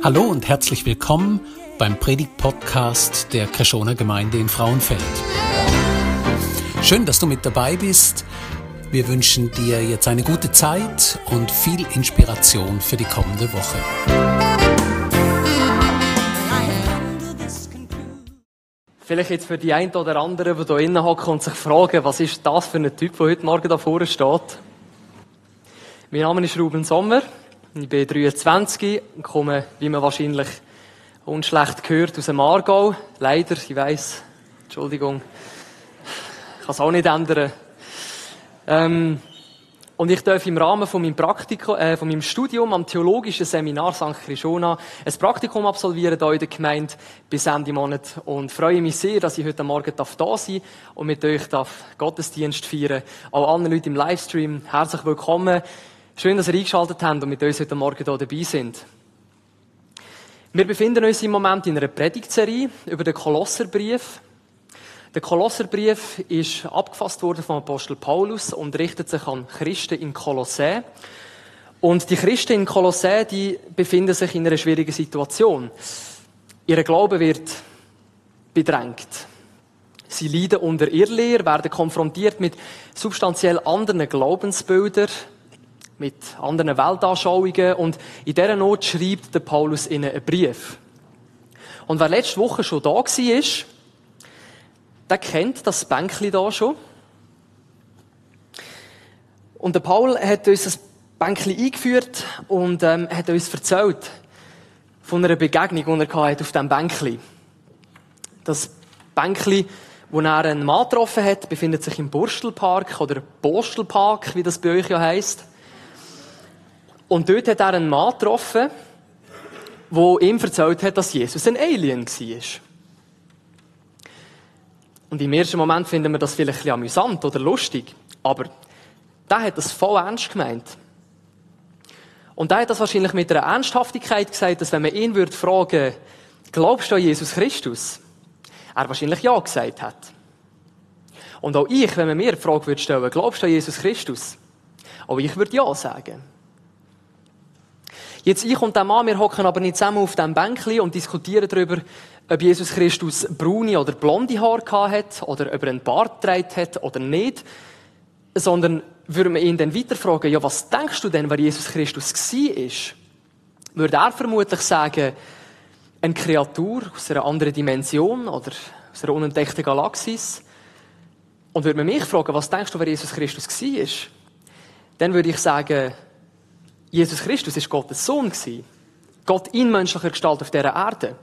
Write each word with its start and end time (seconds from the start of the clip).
Hallo 0.00 0.22
und 0.22 0.46
herzlich 0.48 0.86
willkommen 0.86 1.40
beim 1.76 1.98
Predigt-Podcast 1.98 3.32
der 3.32 3.48
Kreschoner 3.48 3.96
Gemeinde 3.96 4.38
in 4.38 4.48
Frauenfeld. 4.48 5.02
Schön, 6.82 7.04
dass 7.04 7.18
du 7.18 7.26
mit 7.26 7.44
dabei 7.44 7.76
bist. 7.76 8.24
Wir 8.92 9.08
wünschen 9.08 9.50
dir 9.50 9.82
jetzt 9.82 10.06
eine 10.06 10.22
gute 10.22 10.52
Zeit 10.52 11.18
und 11.32 11.50
viel 11.50 11.84
Inspiration 11.96 12.80
für 12.80 12.96
die 12.96 13.06
kommende 13.06 13.52
Woche. 13.52 13.78
Vielleicht 19.00 19.30
jetzt 19.30 19.46
für 19.46 19.58
die 19.58 19.72
einen 19.72 19.90
oder 19.96 20.14
anderen, 20.14 20.56
die 20.56 20.64
hier 20.64 20.78
innen 20.78 21.02
hocken 21.02 21.32
und 21.32 21.42
sich 21.42 21.54
fragen, 21.54 22.04
was 22.04 22.20
ist 22.20 22.46
das 22.46 22.68
für 22.68 22.78
ein 22.78 22.96
Typ, 22.96 23.16
der 23.16 23.26
heute 23.26 23.44
Morgen 23.44 23.68
da 23.68 23.78
vorne 23.78 24.06
steht. 24.06 24.58
Mein 26.12 26.20
Name 26.20 26.44
ist 26.44 26.56
Ruben 26.56 26.84
Sommer. 26.84 27.22
Ich 27.74 27.86
bin 27.86 28.06
23 28.06 29.02
und 29.16 29.22
komme, 29.22 29.66
wie 29.78 29.90
man 29.90 30.00
wahrscheinlich 30.00 30.48
unschlecht 31.26 31.82
gehört, 31.82 32.18
aus 32.18 32.24
dem 32.24 32.40
Aargau. 32.40 32.94
Leider, 33.18 33.56
ich 33.56 33.76
weiss, 33.76 34.22
Entschuldigung. 34.64 35.20
Ich 36.60 36.64
kann 36.64 36.70
es 36.70 36.80
auch 36.80 36.90
nicht 36.90 37.04
ändern. 37.04 37.52
Ähm, 38.66 39.20
und 39.98 40.10
ich 40.10 40.24
darf 40.24 40.46
im 40.46 40.56
Rahmen 40.56 40.86
von 40.86 41.02
meinem 41.02 41.14
Praktikum, 41.14 41.76
äh, 41.76 41.98
von 41.98 42.08
meinem 42.08 42.22
Studium 42.22 42.72
am 42.72 42.86
Theologischen 42.86 43.44
Seminar 43.44 43.92
St. 43.92 44.14
Krishona 44.24 44.78
ein 45.04 45.12
Praktikum 45.18 45.66
absolvieren 45.66 46.18
hier 46.18 46.32
in 46.32 46.38
der 46.38 46.48
Gemeinde 46.48 46.94
bis 47.28 47.46
Ende 47.46 47.72
Monat 47.74 48.22
und 48.24 48.50
freue 48.50 48.80
mich 48.80 48.96
sehr, 48.96 49.20
dass 49.20 49.36
ich 49.36 49.44
heute 49.44 49.62
Morgen 49.62 49.92
da 49.94 50.04
sein 50.04 50.16
darf 50.16 50.48
und 50.94 51.06
mit 51.06 51.22
euch 51.22 51.48
darf 51.48 51.84
Gottesdienst 51.98 52.64
feiern. 52.64 53.02
Auch 53.30 53.52
anderen 53.52 53.74
Leuten 53.74 53.90
im 53.90 53.96
Livestream 53.96 54.62
herzlich 54.70 55.04
willkommen. 55.04 55.62
Schön, 56.20 56.36
dass 56.36 56.48
ihr 56.48 56.54
eingeschaltet 56.54 57.00
habt 57.00 57.22
und 57.22 57.28
mit 57.28 57.40
uns 57.44 57.60
heute 57.60 57.76
Morgen 57.76 58.04
hier 58.04 58.18
dabei 58.18 58.42
sind. 58.42 58.84
Wir 60.52 60.66
befinden 60.66 61.04
uns 61.04 61.22
im 61.22 61.30
Moment 61.30 61.68
in 61.68 61.76
einer 61.78 61.86
Predigtserie 61.86 62.68
über 62.86 63.04
den 63.04 63.14
Kolosserbrief. 63.14 64.20
Der 65.14 65.22
Kolosserbrief 65.22 66.18
ist 66.28 66.66
abgefasst 66.66 67.22
worden 67.22 67.44
vom 67.44 67.58
Apostel 67.58 67.94
Paulus 67.94 68.52
und 68.52 68.76
richtet 68.76 69.08
sich 69.08 69.24
an 69.28 69.46
Christen 69.46 70.00
in 70.00 70.12
Kolossä. 70.12 70.82
Und 71.80 72.10
die 72.10 72.16
Christen 72.16 72.54
in 72.54 72.64
Kolossä, 72.64 73.22
die 73.22 73.56
befinden 73.76 74.12
sich 74.12 74.34
in 74.34 74.44
einer 74.44 74.56
schwierigen 74.56 74.90
Situation. 74.90 75.70
Ihr 76.66 76.82
Glaube 76.82 77.20
wird 77.20 77.48
bedrängt. 78.52 79.06
Sie 80.08 80.26
leiden 80.26 80.58
unter 80.58 80.88
Irrlehr, 80.88 81.46
werden 81.46 81.70
konfrontiert 81.70 82.40
mit 82.40 82.54
substanziell 82.92 83.60
anderen 83.64 84.08
Glaubensbildern, 84.08 85.10
mit 85.98 86.14
anderen 86.40 86.76
Weltanschauungen 86.76 87.74
und 87.74 87.98
in 88.24 88.34
dieser 88.34 88.56
Not 88.56 88.84
schreibt 88.84 89.34
der 89.34 89.40
Paulus 89.40 89.86
ihnen 89.86 90.10
einen 90.10 90.24
Brief. 90.24 90.78
Und 91.86 92.00
wer 92.00 92.08
letzte 92.08 92.38
Woche 92.38 92.62
schon 92.62 92.82
da 92.82 92.90
war, 92.90 93.64
der 95.10 95.18
kennt 95.18 95.66
das 95.66 95.84
Bänkli 95.84 96.30
da 96.30 96.52
schon. 96.52 96.76
Und 99.54 99.74
der 99.74 99.80
Paul 99.80 100.18
hat 100.18 100.46
uns 100.46 100.64
das 100.64 100.78
Bänkli 101.18 101.56
eingeführt 101.56 102.24
und 102.46 102.82
ähm, 102.82 103.08
hat 103.10 103.28
uns 103.28 103.52
erzählt 103.52 104.10
von 105.02 105.24
einer 105.24 105.36
Begegnung, 105.36 105.98
die 105.98 106.06
er 106.06 106.30
hatte 106.30 106.44
auf 106.44 106.52
diesem 106.52 106.68
Bänkli. 106.68 107.18
Das 108.44 108.70
Bänkli, 109.14 109.66
wo 110.10 110.20
er 110.20 110.44
einen 110.44 110.64
Mann 110.64 110.88
getroffen 110.88 111.24
hat, 111.24 111.48
befindet 111.48 111.82
sich 111.82 111.98
im 111.98 112.10
Burstelpark 112.10 113.00
oder 113.00 113.22
Borstelpark, 113.42 114.34
wie 114.36 114.42
das 114.42 114.58
bei 114.58 114.78
euch 114.78 114.88
ja 114.90 115.00
heisst. 115.00 115.44
Und 117.08 117.28
dort 117.28 117.48
hat 117.48 117.60
er 117.60 117.74
einen 117.74 117.88
Mann 117.88 118.12
getroffen, 118.12 118.70
der 119.90 120.16
ihm 120.20 120.38
erzählt 120.38 120.82
hat, 120.82 120.96
dass 120.96 121.12
Jesus 121.12 121.46
ein 121.46 121.56
Alien 121.56 122.06
war. 122.06 122.42
Und 125.10 125.22
im 125.22 125.32
ersten 125.32 125.56
Moment 125.56 125.88
finden 125.88 126.12
wir 126.12 126.18
das 126.18 126.34
vielleicht 126.34 126.58
ein 126.58 126.62
bisschen 126.62 126.74
amüsant 126.74 127.24
oder 127.24 127.40
lustig. 127.40 127.94
Aber 128.22 128.44
der 129.28 129.40
hat 129.40 129.56
das 129.56 129.72
voll 129.72 129.96
ernst 129.96 130.30
gemeint. 130.30 130.64
Und 132.34 132.50
der 132.50 132.58
hat 132.58 132.70
das 132.70 132.80
wahrscheinlich 132.80 133.14
mit 133.14 133.32
einer 133.32 133.40
Ernsthaftigkeit 133.40 134.30
gesagt, 134.30 134.60
dass 134.60 134.70
wenn 134.70 134.82
man 134.82 134.94
ihn 134.94 135.14
würde 135.14 135.32
fragen, 135.32 135.94
glaubst 136.52 136.90
du 136.90 136.96
an 136.96 137.02
Jesus 137.02 137.32
Christus? 137.32 138.00
Er 138.74 138.86
wahrscheinlich 138.86 139.22
ja 139.22 139.38
gesagt 139.38 139.82
hat. 139.82 140.12
Und 141.40 141.56
auch 141.56 141.66
ich, 141.68 141.96
wenn 141.96 142.06
man 142.06 142.16
mir 142.16 142.32
die 142.32 142.40
Frage 142.40 142.66
würde 142.66 142.80
stellen, 142.80 143.10
glaubst 143.10 143.42
du 143.42 143.46
an 143.46 143.52
Jesus 143.52 143.78
Christus? 143.78 144.36
Auch 145.06 145.18
ich 145.18 145.36
würde 145.36 145.56
ja 145.56 145.74
sagen. 145.74 146.22
Jetzt 148.28 148.44
ich 148.44 148.60
und 148.60 148.76
der 148.76 148.84
Mann, 148.84 149.06
wir 149.06 149.18
hocken 149.18 149.46
aber 149.46 149.58
nicht 149.58 149.78
zusammen 149.78 149.96
auf 149.96 150.14
dem 150.14 150.34
Bänkli 150.34 150.80
und 150.80 150.94
diskutieren 150.94 151.48
darüber, 151.48 151.78
ob 152.28 152.42
Jesus 152.42 152.72
Christus 152.72 153.26
braune 153.26 153.80
oder 153.80 153.92
blonde 153.92 154.38
Haare 154.38 154.90
hat 154.90 155.22
oder 155.22 155.46
ob 155.46 155.62
er 155.62 155.70
einen 155.70 155.80
Bart 155.80 156.22
trägt 156.22 156.58
hat 156.58 156.82
oder 156.82 157.00
nicht, 157.00 157.42
sondern 158.34 158.82
würden 159.06 159.32
wir 159.32 159.40
ihn 159.40 159.56
dann 159.56 159.74
weiter 159.74 159.96
fragen, 159.96 160.30
ja, 160.30 160.42
was 160.42 160.68
denkst 160.68 161.00
du 161.00 161.08
denn, 161.08 161.30
wer 161.30 161.40
Jesus 161.40 161.68
Christus 161.68 162.12
war? 162.12 162.94
Würde 163.72 163.96
er 163.96 164.12
vermutlich 164.12 164.60
sagen, 164.60 165.14
eine 166.02 166.12
Kreatur 166.12 166.82
aus 166.94 167.10
einer 167.10 167.24
anderen 167.24 167.54
Dimension 167.54 168.28
oder 168.28 168.52
aus 168.92 169.04
einer 169.04 169.14
unentdeckten 169.14 169.64
Galaxis? 169.64 170.42
Und 171.54 171.64
würde 171.64 171.78
man 171.78 171.86
mich 171.86 172.04
fragen, 172.04 172.34
was 172.34 172.50
denkst 172.50 172.72
du, 172.72 172.78
wer 172.78 172.88
Jesus 172.88 173.10
Christus 173.10 173.48
war? 173.48 174.10
Dann 174.98 175.14
würde 175.14 175.30
ich 175.30 175.38
sagen, 175.38 175.94
Jesus 176.90 177.20
Christus 177.20 177.56
ist 177.56 177.68
Gottes 177.68 178.04
Sohn 178.04 178.32
Gott 179.26 179.48
in 179.48 179.70
menschlicher 179.70 180.10
Gestalt 180.10 180.40
auf 180.40 180.50
dieser 180.50 180.74
Erde. 180.74 181.16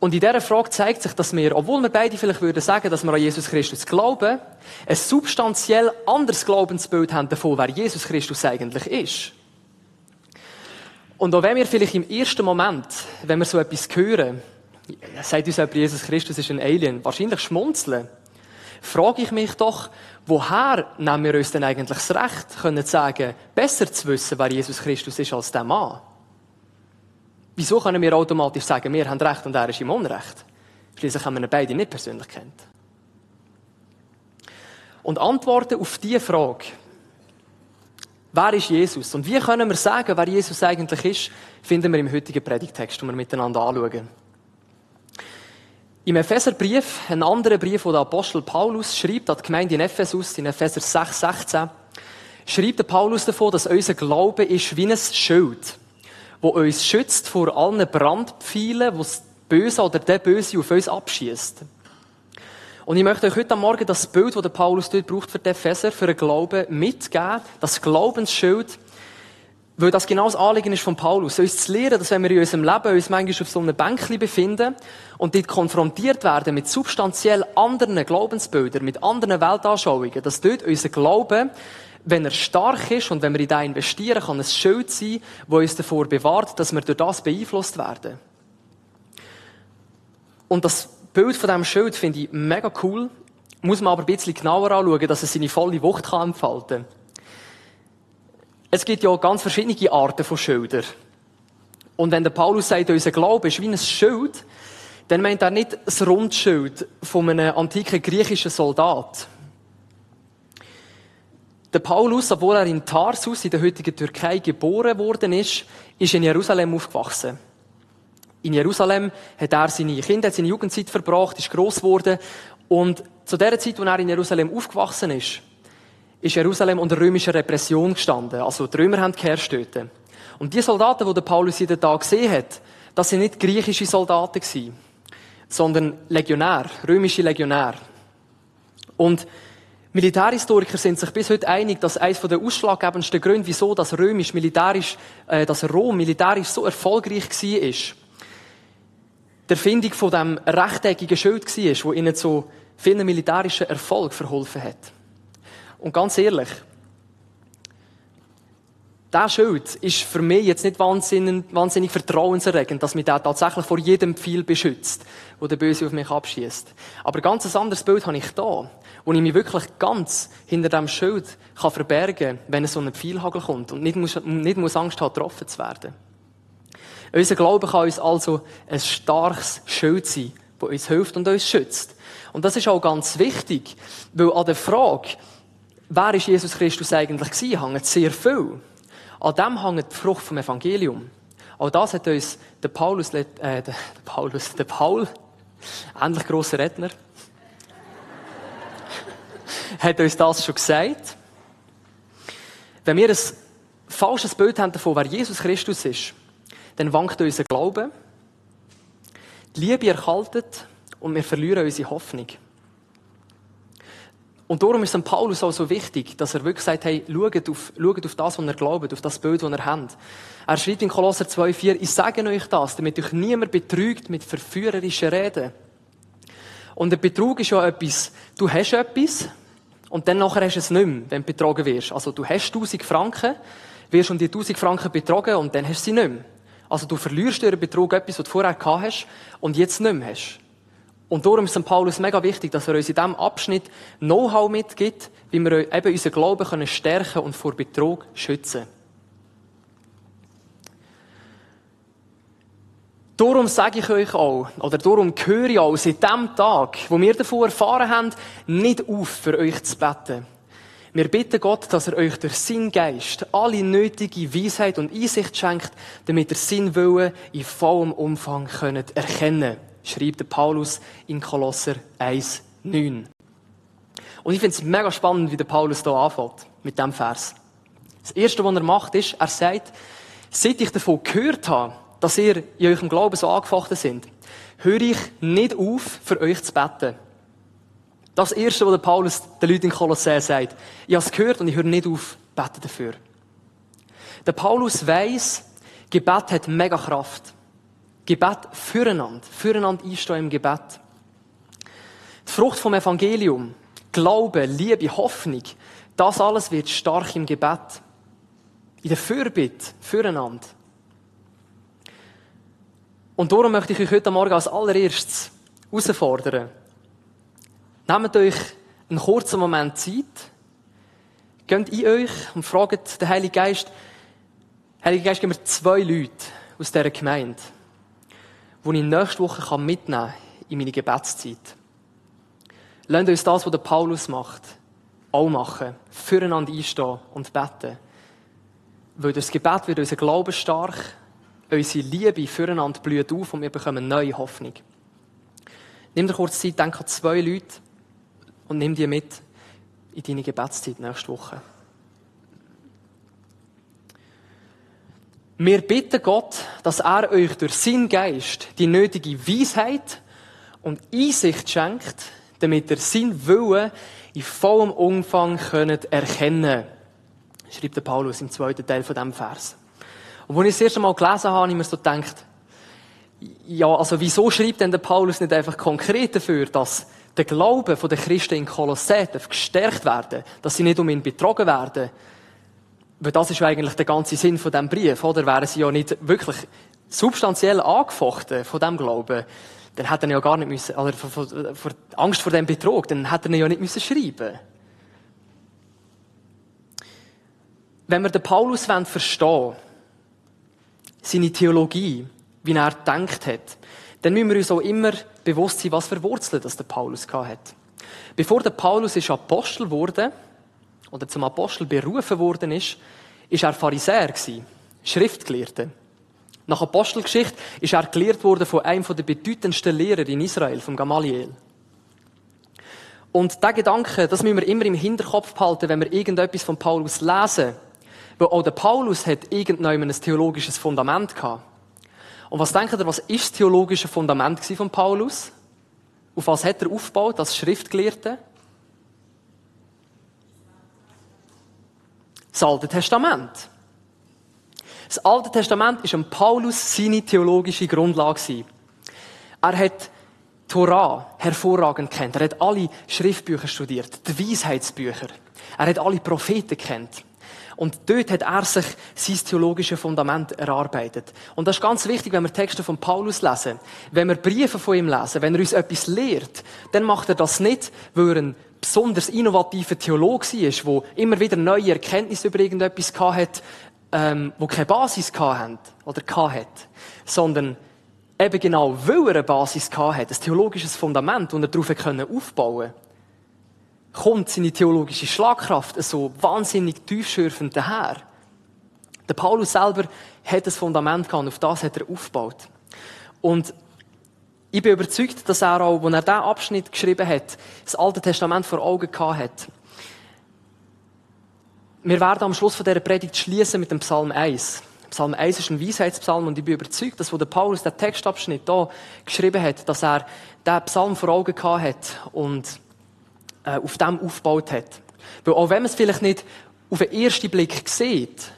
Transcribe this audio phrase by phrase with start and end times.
[0.00, 3.04] Und in dieser Frage zeigt sich, dass wir, obwohl wir beide vielleicht würden sagen, dass
[3.04, 4.38] wir an Jesus Christus glauben,
[4.86, 9.32] ein substanziell anderes Glaubensbild haben davon, wer Jesus Christus eigentlich ist.
[11.18, 12.86] Und auch wenn wir vielleicht im ersten Moment,
[13.24, 14.40] wenn wir so etwas hören,
[15.20, 18.08] sagt uns jemand, Jesus Christus ist ein Alien, wahrscheinlich schmunzeln,
[18.80, 19.90] frage ich mich doch,
[20.26, 24.78] woher nehmen wir uns denn eigentlich das Recht, können sagen, besser zu wissen, wer Jesus
[24.78, 26.00] Christus ist als der Mann?
[27.56, 30.44] Wieso können wir automatisch sagen, wir haben Recht und er ist im Unrecht?
[30.94, 32.54] Schließlich haben wir ihn beide nicht persönlich kennt.
[35.02, 36.66] Und Antworten auf diese Frage,
[38.32, 41.30] wer ist Jesus und wie können wir sagen, wer Jesus eigentlich ist,
[41.62, 44.08] finden wir im heutigen Predigtext, den wir miteinander anschauen.
[46.08, 50.38] Im Epheserbrief, ein anderer Brief, wo der Apostel Paulus schreibt, an die Gemeinde in Ephesus,
[50.38, 51.68] in Epheser 6, 16,
[52.46, 55.76] schreibt der Paulus davon, dass unser Glaube ist wie ein Schild
[56.40, 61.60] wo uns schützt vor allen Brandpfeilen, wo das Böse oder der Böse auf uns abschießt.
[62.86, 65.50] Und ich möchte euch heute Morgen das Bild, das der Paulus dort braucht für den
[65.50, 67.42] Epheser, für den Glauben, mitgeben.
[67.60, 68.78] Das Glaubensschild,
[69.78, 71.38] weil das genau das Anliegen ist von Paulus.
[71.38, 74.18] Uns zu lernen, dass wenn wir in unserem Leben uns manchmal auf so einem Bänkchen
[74.18, 74.74] befinden
[75.18, 81.50] und dort konfrontiert werden mit substanziell anderen Glaubensbildern, mit anderen Weltanschauungen, dass dort unser Glaube
[82.04, 85.58] wenn er stark ist und wenn wir in den investieren, kann es Schild sein, wo
[85.58, 88.18] uns davor bewahrt, dass wir durch das beeinflusst werden.
[90.46, 93.10] Und das Bild von diesem Schild finde ich mega cool,
[93.60, 96.86] muss man aber ein bisschen genauer anschauen, dass es seine volle Wucht kann entfalten
[98.70, 100.84] Es gibt ja ganz verschiedene Arten von Schildern.
[101.96, 104.44] Und wenn der Paulus sagt, unser Glaube ist wie ein Schild,
[105.08, 109.26] dann meint er nicht das Rundschild von einem antiken griechischen Soldat.
[111.72, 115.64] Der Paulus, obwohl er in Tarsus in der heutigen Türkei geboren worden ist,
[115.98, 117.38] ist in Jerusalem aufgewachsen.
[118.42, 122.18] In Jerusalem hat er seine Kinder, seine Jugendzeit verbracht, ist gross geworden.
[122.68, 125.40] Und zu der Zeit, als er in Jerusalem aufgewachsen ist,
[126.20, 128.40] ist Jerusalem unter römischer Repression gestanden.
[128.40, 129.88] Also die Römer haben geherrscht dort.
[130.38, 132.60] Und die Soldaten, die Paulus jeden Tag gesehen hat,
[132.94, 134.74] das sind nicht griechische Soldaten gewesen,
[135.48, 137.74] sondern Legionär, römische Legionär.
[138.96, 139.26] Und
[139.92, 144.96] Militärhistoriker sind sich bis heute einig, dass eines der ausschlaggebendsten Gründe, wieso das römisch militärisch,
[145.26, 147.94] äh, dass Rom militärisch so erfolgreich war, ist,
[149.48, 152.44] der Findung von dem rechteckigen Schild war, wo ihnen zu
[152.76, 154.92] vielen militärischen Erfolg verholfen hat.
[155.78, 156.48] Und ganz ehrlich,
[159.12, 163.78] der Schild ist für mich jetzt nicht wahnsinnig, wahnsinnig vertrauenserregend, dass mich der tatsächlich vor
[163.78, 165.06] jedem Pfeil beschützt,
[165.40, 166.74] wo der Böse auf mich abschießt.
[167.04, 168.70] Aber ganz ein anderes Bild habe ich da,
[169.04, 173.40] wo ich mich wirklich ganz hinter dem Schild kann verbergen, wenn es so ein Pfeilhagel
[173.40, 175.94] kommt und nicht muss, nicht muss Angst haben, getroffen zu werden.
[177.10, 181.96] Unser Glaube kann uns also ein starkes Schild sein, das uns hilft und uns schützt.
[182.34, 183.74] Und das ist auch ganz wichtig,
[184.12, 185.16] weil an der Frage,
[185.88, 188.60] wer ist Jesus Christus eigentlich gewesen, hängt sehr viel.
[189.20, 191.10] An dem hängt die Frucht vom Evangelium.
[191.58, 193.74] Auch das hat uns der Paulus, äh, der
[194.04, 195.08] Paulus, der Paul,
[196.00, 196.90] endlich grosser Redner,
[199.80, 201.16] hat uns das schon gesagt.
[202.84, 203.18] Wenn wir ein
[203.88, 206.14] falsches Bild haben davon, wer Jesus Christus ist,
[206.76, 207.90] dann wankt unser Glaube,
[209.56, 210.66] die Liebe erkaltet
[211.00, 212.28] und wir verlieren unsere Hoffnung.
[214.48, 215.04] Und darum ist St.
[215.04, 218.44] Paulus auch so wichtig, dass er wirklich sagt, hey, schaut auf, schaut auf das, was
[218.44, 219.98] ihr glaubt, auf das Bild, das ihr habt.
[220.46, 225.10] Er schreibt in Kolosser 2,4, ich sage euch das, damit euch niemand betrügt mit verführerischen
[225.10, 225.52] Reden.
[226.74, 229.28] Und der Betrug ist ja etwas, du hast etwas,
[229.90, 231.92] und dann nachher hast du es nicht mehr, wenn du betrogen wirst.
[231.92, 233.34] Also du hast 1000 Franken,
[233.90, 236.24] wirst um die 1000 Franken betrogen und dann hast du sie nicht mehr.
[236.70, 239.06] Also du verlierst durch den Betrug etwas, was du vorher gehabt hast
[239.40, 240.38] und jetzt nicht mehr hast.
[241.08, 241.64] Und darum ist St.
[241.64, 243.64] Paulus mega wichtig, dass er uns in diesem Abschnitt
[243.98, 248.66] Know-how mitgibt, wie wir eben unseren Glauben können stärken und vor Betrug schützen.
[253.16, 257.14] Darum sage ich euch auch, oder darum höre ich auch seit dem Tag, wo wir
[257.14, 258.10] davon erfahren haben,
[258.46, 260.26] nicht auf, für euch zu beten.
[260.92, 265.72] Wir bitten Gott, dass er euch durch seinen Geist alle nötige Weisheit und Einsicht schenkt,
[266.06, 269.56] damit ihr Sinn Willen in vollem Umfang könnt erkennen
[269.88, 273.08] schreibt Paulus in Kolosser 1, 9.
[274.22, 277.34] Und ich finde es mega spannend, wie der Paulus hier anfängt, mit dem Vers.
[278.02, 279.72] Das erste, was er macht, ist, er sagt,
[280.30, 284.08] seit ich davon gehört habe, dass ihr in eurem Glauben so angefochten sind,
[284.58, 286.94] höre ich nicht auf, für euch zu beten.
[288.14, 290.56] Das erste, was der Paulus den Leuten in Kolossä sagt.
[290.86, 292.94] Ich habe es gehört und ich höre nicht auf, beten dafür.
[294.26, 295.44] Der Paulus weiss,
[295.90, 297.32] Gebet hat mega Kraft.
[298.08, 300.80] Gebet füreinander, füreinander einstehen im Gebet.
[302.26, 303.54] Die Frucht vom Evangelium,
[303.92, 305.42] Glaube, Liebe, Hoffnung,
[305.94, 307.82] das alles wird stark im Gebet.
[308.80, 310.46] In der Fürbitte, füreinander.
[313.14, 315.30] Und darum möchte ich euch heute Morgen als allererstes
[315.70, 316.48] herausfordern.
[317.86, 318.36] Nehmt euch
[318.88, 320.04] einen kurzen Moment Zeit,
[321.46, 323.70] geht in euch und fragt den Heiligen Geist,
[324.82, 326.24] Heiliger Geist, gib mir zwei Leute
[326.58, 327.42] aus dieser Gemeinde
[328.64, 330.14] die ich nächste Woche mitnehmen kann
[330.48, 331.56] in meine Gebetszeit.
[332.86, 334.42] Lasst uns das, was der Paulus macht,
[335.12, 335.74] auch machen.
[335.90, 337.78] Füreinander einstehen und beten.
[338.96, 340.96] Weil durch das Gebet wird unser Glaube stark,
[341.50, 344.54] unsere Liebe füreinander blüht auf und wir bekommen neue Hoffnung.
[345.94, 347.56] Nimm dir kurz Zeit, denk an zwei Leute
[348.48, 349.22] und nimm die mit
[349.92, 351.40] in deine Gebetszeit nächste Woche.
[355.40, 360.02] Wir bitten Gott, dass er euch durch seinen Geist die nötige Weisheit
[360.62, 361.94] und Einsicht schenkt,
[362.40, 363.70] damit ihr seinen Willen
[364.14, 366.64] in vollem Umfang könnt erkennen
[367.50, 369.56] schreibt der Paulus im zweiten Teil von diesem Vers.
[370.26, 372.24] Und als ich das erste Mal gelesen habe, habe ich mir so gedacht,
[373.46, 377.98] ja, also wieso schreibt denn der Paulus nicht einfach konkret dafür, dass der Glaube der
[377.98, 381.90] Christen in Kolossä gestärkt werden, dass sie nicht um ihn betrogen werden,
[383.00, 385.24] weil das ist eigentlich der ganze Sinn von diesem Brief, oder?
[385.24, 386.36] Wären sie ja nicht wirklich
[386.88, 389.24] substanziell angefochten von dem Glauben,
[389.76, 392.88] dann hätte er ja gar nicht müssen, oder vor, vor, vor Angst vor dem Betrug,
[392.88, 394.38] dann hätte er ja nicht müssen schreiben.
[397.86, 399.54] Wenn wir den Paulus verstehen
[401.00, 402.06] seine Theologie,
[402.42, 403.56] wie er denkt hat,
[404.02, 404.92] dann müssen wir uns auch immer
[405.24, 407.54] bewusst sein, was für Wurzeln das der Paulus hat.
[408.16, 410.12] Bevor der Paulus ist Apostel wurde,
[410.90, 412.76] oder zum Apostel berufen worden ist,
[413.28, 414.46] ist er Pharisäer gewesen,
[414.82, 415.68] Schriftgelehrter.
[416.46, 421.28] Nach Apostelgeschichte ist er gelehrt worden von einem der bedeutendsten Lehrer in Israel, vom Gamaliel.
[423.12, 427.00] Und der Gedanke, das müssen wir immer im Hinterkopf behalten, wenn wir irgendetwas von Paulus
[427.00, 427.54] lesen.
[428.18, 431.42] Weil auch der Paulus hat irgendwann ein theologisches Fundament gehabt.
[432.30, 435.32] Und was denkt ihr, was ist das theologische Fundament von Paulus?
[436.14, 438.18] Auf was hat er aufgebaut als Schriftgelehrte?
[442.38, 443.30] Das Alte Testament.
[444.86, 448.44] Das Alte Testament ist am Paulus seine theologische Grundlage.
[449.42, 449.90] Er hat
[450.46, 452.14] Torah hervorragend kennt.
[452.14, 455.08] Er hat alle Schriftbücher studiert, die Weisheitsbücher.
[455.58, 457.02] Er hat alle Propheten kennt.
[457.56, 461.12] Und dort hat er sich sein theologisches Fundament erarbeitet.
[461.34, 463.58] Und das ist ganz wichtig, wenn wir Texte von Paulus lesen.
[463.90, 467.40] Wenn wir Briefe von ihm lesen, wenn er uns etwas lehrt, dann macht er das
[467.40, 472.92] nicht, weil er ein besonders innovativer Theologe war, der immer wieder neue Erkenntnisse über irgendetwas
[472.98, 473.42] hatte,
[473.92, 476.46] ähm, wo keine Basis hatte oder hatte,
[477.04, 477.56] sondern
[478.18, 482.74] eben genau, weil er eine Basis hatte, ein theologisches Fundament, und er darauf aufbauen konnte,
[483.92, 487.96] kommt seine theologische Schlagkraft so wahnsinnig tiefschürfend daher.
[489.08, 489.84] Der Paulus selber
[490.24, 492.48] hat ein Fundament gehabt, auf das hat er aufgebaut.
[493.20, 493.54] Und
[494.50, 498.46] ich bin überzeugt, dass er auch, als er diesen Abschnitt geschrieben hat, das Alte Testament
[498.46, 499.48] vor Augen gehabt hat.
[501.82, 504.62] Wir werden am Schluss dieser Predigt schließen mit dem Psalm 1.
[504.90, 508.42] Psalm 1 ist ein Weisheitspsalm und ich bin überzeugt, dass wo der Paulus den Textabschnitt
[508.46, 508.68] hier
[509.04, 510.06] geschrieben hat, dass er
[510.46, 512.60] diesen Psalm vor Augen gehabt hat und
[513.44, 514.80] äh, auf dem aufgebaut hat.
[515.24, 516.24] Weil auch wenn man es vielleicht nicht
[516.70, 518.32] auf den ersten Blick sieht,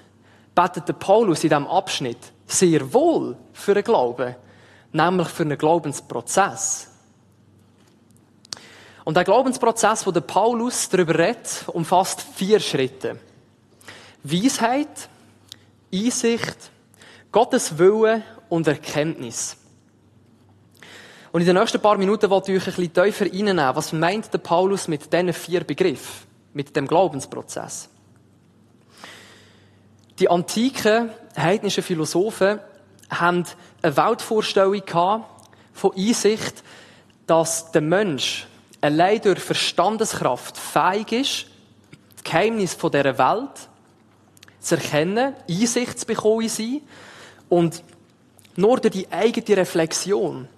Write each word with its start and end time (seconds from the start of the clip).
betet 0.55 0.89
der 0.89 0.95
Paulus 0.95 1.45
in 1.45 1.51
diesem 1.51 1.67
Abschnitt 1.69 2.19
sehr 2.47 2.93
wohl 2.93 3.37
für 3.53 3.73
einen 3.73 3.85
Glauben, 3.85 4.35
nämlich 4.93 5.29
für 5.29 5.43
einen 5.43 5.59
Glaubensprozess. 5.59 6.89
Und 9.05 9.17
der 9.17 9.25
Glaubensprozess, 9.25 10.07
wo 10.07 10.11
der 10.11 10.21
Paulus 10.21 10.89
darüber 10.89 11.19
redet, 11.19 11.65
umfasst 11.69 12.25
vier 12.35 12.61
Schritte. 12.61 13.19
Weisheit, 14.23 15.09
Einsicht, 15.93 16.71
Gottes 17.33 17.79
Wille 17.79 18.23
und 18.49 18.67
Erkenntnis. 18.67 19.57
Und 21.33 21.41
in 21.41 21.47
den 21.47 21.57
nächsten 21.57 21.81
paar 21.81 21.97
Minuten 21.97 22.29
wollte 22.29 22.53
ich 22.53 22.59
euch 22.59 22.69
ein 22.77 22.91
bisschen 22.91 23.05
tiefer 23.05 23.25
reinnehmen. 23.27 23.77
Was 23.77 23.93
meint 23.93 24.33
der 24.33 24.39
Paulus 24.39 24.89
mit 24.89 25.13
diesen 25.13 25.33
vier 25.33 25.65
Begriffen? 25.65 26.29
Mit 26.53 26.75
dem 26.75 26.89
Glaubensprozess? 26.89 27.89
Die 30.19 30.29
antiken 30.29 31.11
heidnischen 31.37 31.85
Philosophen 31.85 32.59
haben 33.09 33.45
eine 33.83 33.97
Weltvorstellung 33.97 34.83
von 35.73 35.93
Einsicht, 35.97 36.63
dass 37.27 37.71
der 37.73 37.83
Mensch 37.83 38.47
allein 38.81 39.21
durch 39.21 39.41
Verstandeskraft 39.41 40.57
fähig 40.57 41.13
ist, 41.13 41.47
das 42.17 42.25
Geheimnis 42.25 42.75
von 42.75 42.91
dieser 42.91 43.19
Welt 43.19 43.69
zu 44.61 44.77
erkennen, 44.77 45.35
Einsicht 45.49 45.99
zu 45.99 46.07
bekommen 46.07 46.43
in 46.43 46.49
sie 46.49 46.83
und 47.49 47.83
nur 48.57 48.79
durch 48.79 48.93
die 48.93 49.11
eigene 49.11 49.57
Reflexion 49.57 50.49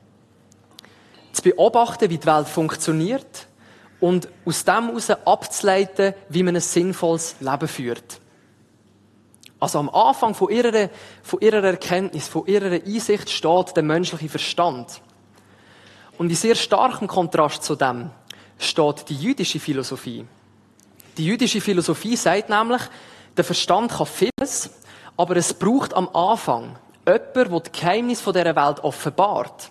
zu 1.33 1.43
beobachten, 1.43 2.11
wie 2.11 2.19
die 2.19 2.27
Welt 2.27 2.49
funktioniert 2.49 3.47
und 4.01 4.29
aus 4.45 4.65
dem 4.65 4.89
heraus 4.89 5.11
abzuleiten, 5.11 6.15
wie 6.29 6.43
man 6.43 6.57
ein 6.57 6.61
sinnvolles 6.61 7.37
Leben 7.41 7.69
führt. 7.69 8.21
Also 9.63 9.79
am 9.79 9.91
Anfang 9.91 10.35
von 10.35 10.51
ihrer, 10.51 10.91
von 11.23 11.41
ihrer 11.41 11.63
Erkenntnis, 11.63 12.27
von 12.27 12.45
ihrer 12.47 12.73
Einsicht 12.85 13.31
steht 13.31 13.77
der 13.77 13.85
menschliche 13.85 14.29
Verstand. 14.29 15.01
Und 16.19 16.31
in 16.31 16.35
sehr 16.35 16.57
starkem 16.57 17.07
Kontrast 17.07 17.63
zu 17.63 17.77
dem 17.77 18.11
steht 18.59 19.09
die 19.09 19.15
jüdische 19.15 19.61
Philosophie. 19.61 20.27
Die 21.17 21.25
jüdische 21.25 21.61
Philosophie 21.61 22.17
sagt 22.17 22.49
nämlich, 22.49 22.83
der 23.37 23.45
Verstand 23.45 23.93
kann 23.93 24.07
vieles, 24.07 24.69
aber 25.17 25.37
es 25.37 25.55
braucht 25.55 25.95
am 25.95 26.09
Anfang 26.09 26.77
jemanden, 27.07 27.33
der 27.33 27.61
das 27.61 27.71
Geheimnis 27.71 28.25
dieser 28.25 28.57
Welt 28.57 28.81
offenbart. 28.83 29.71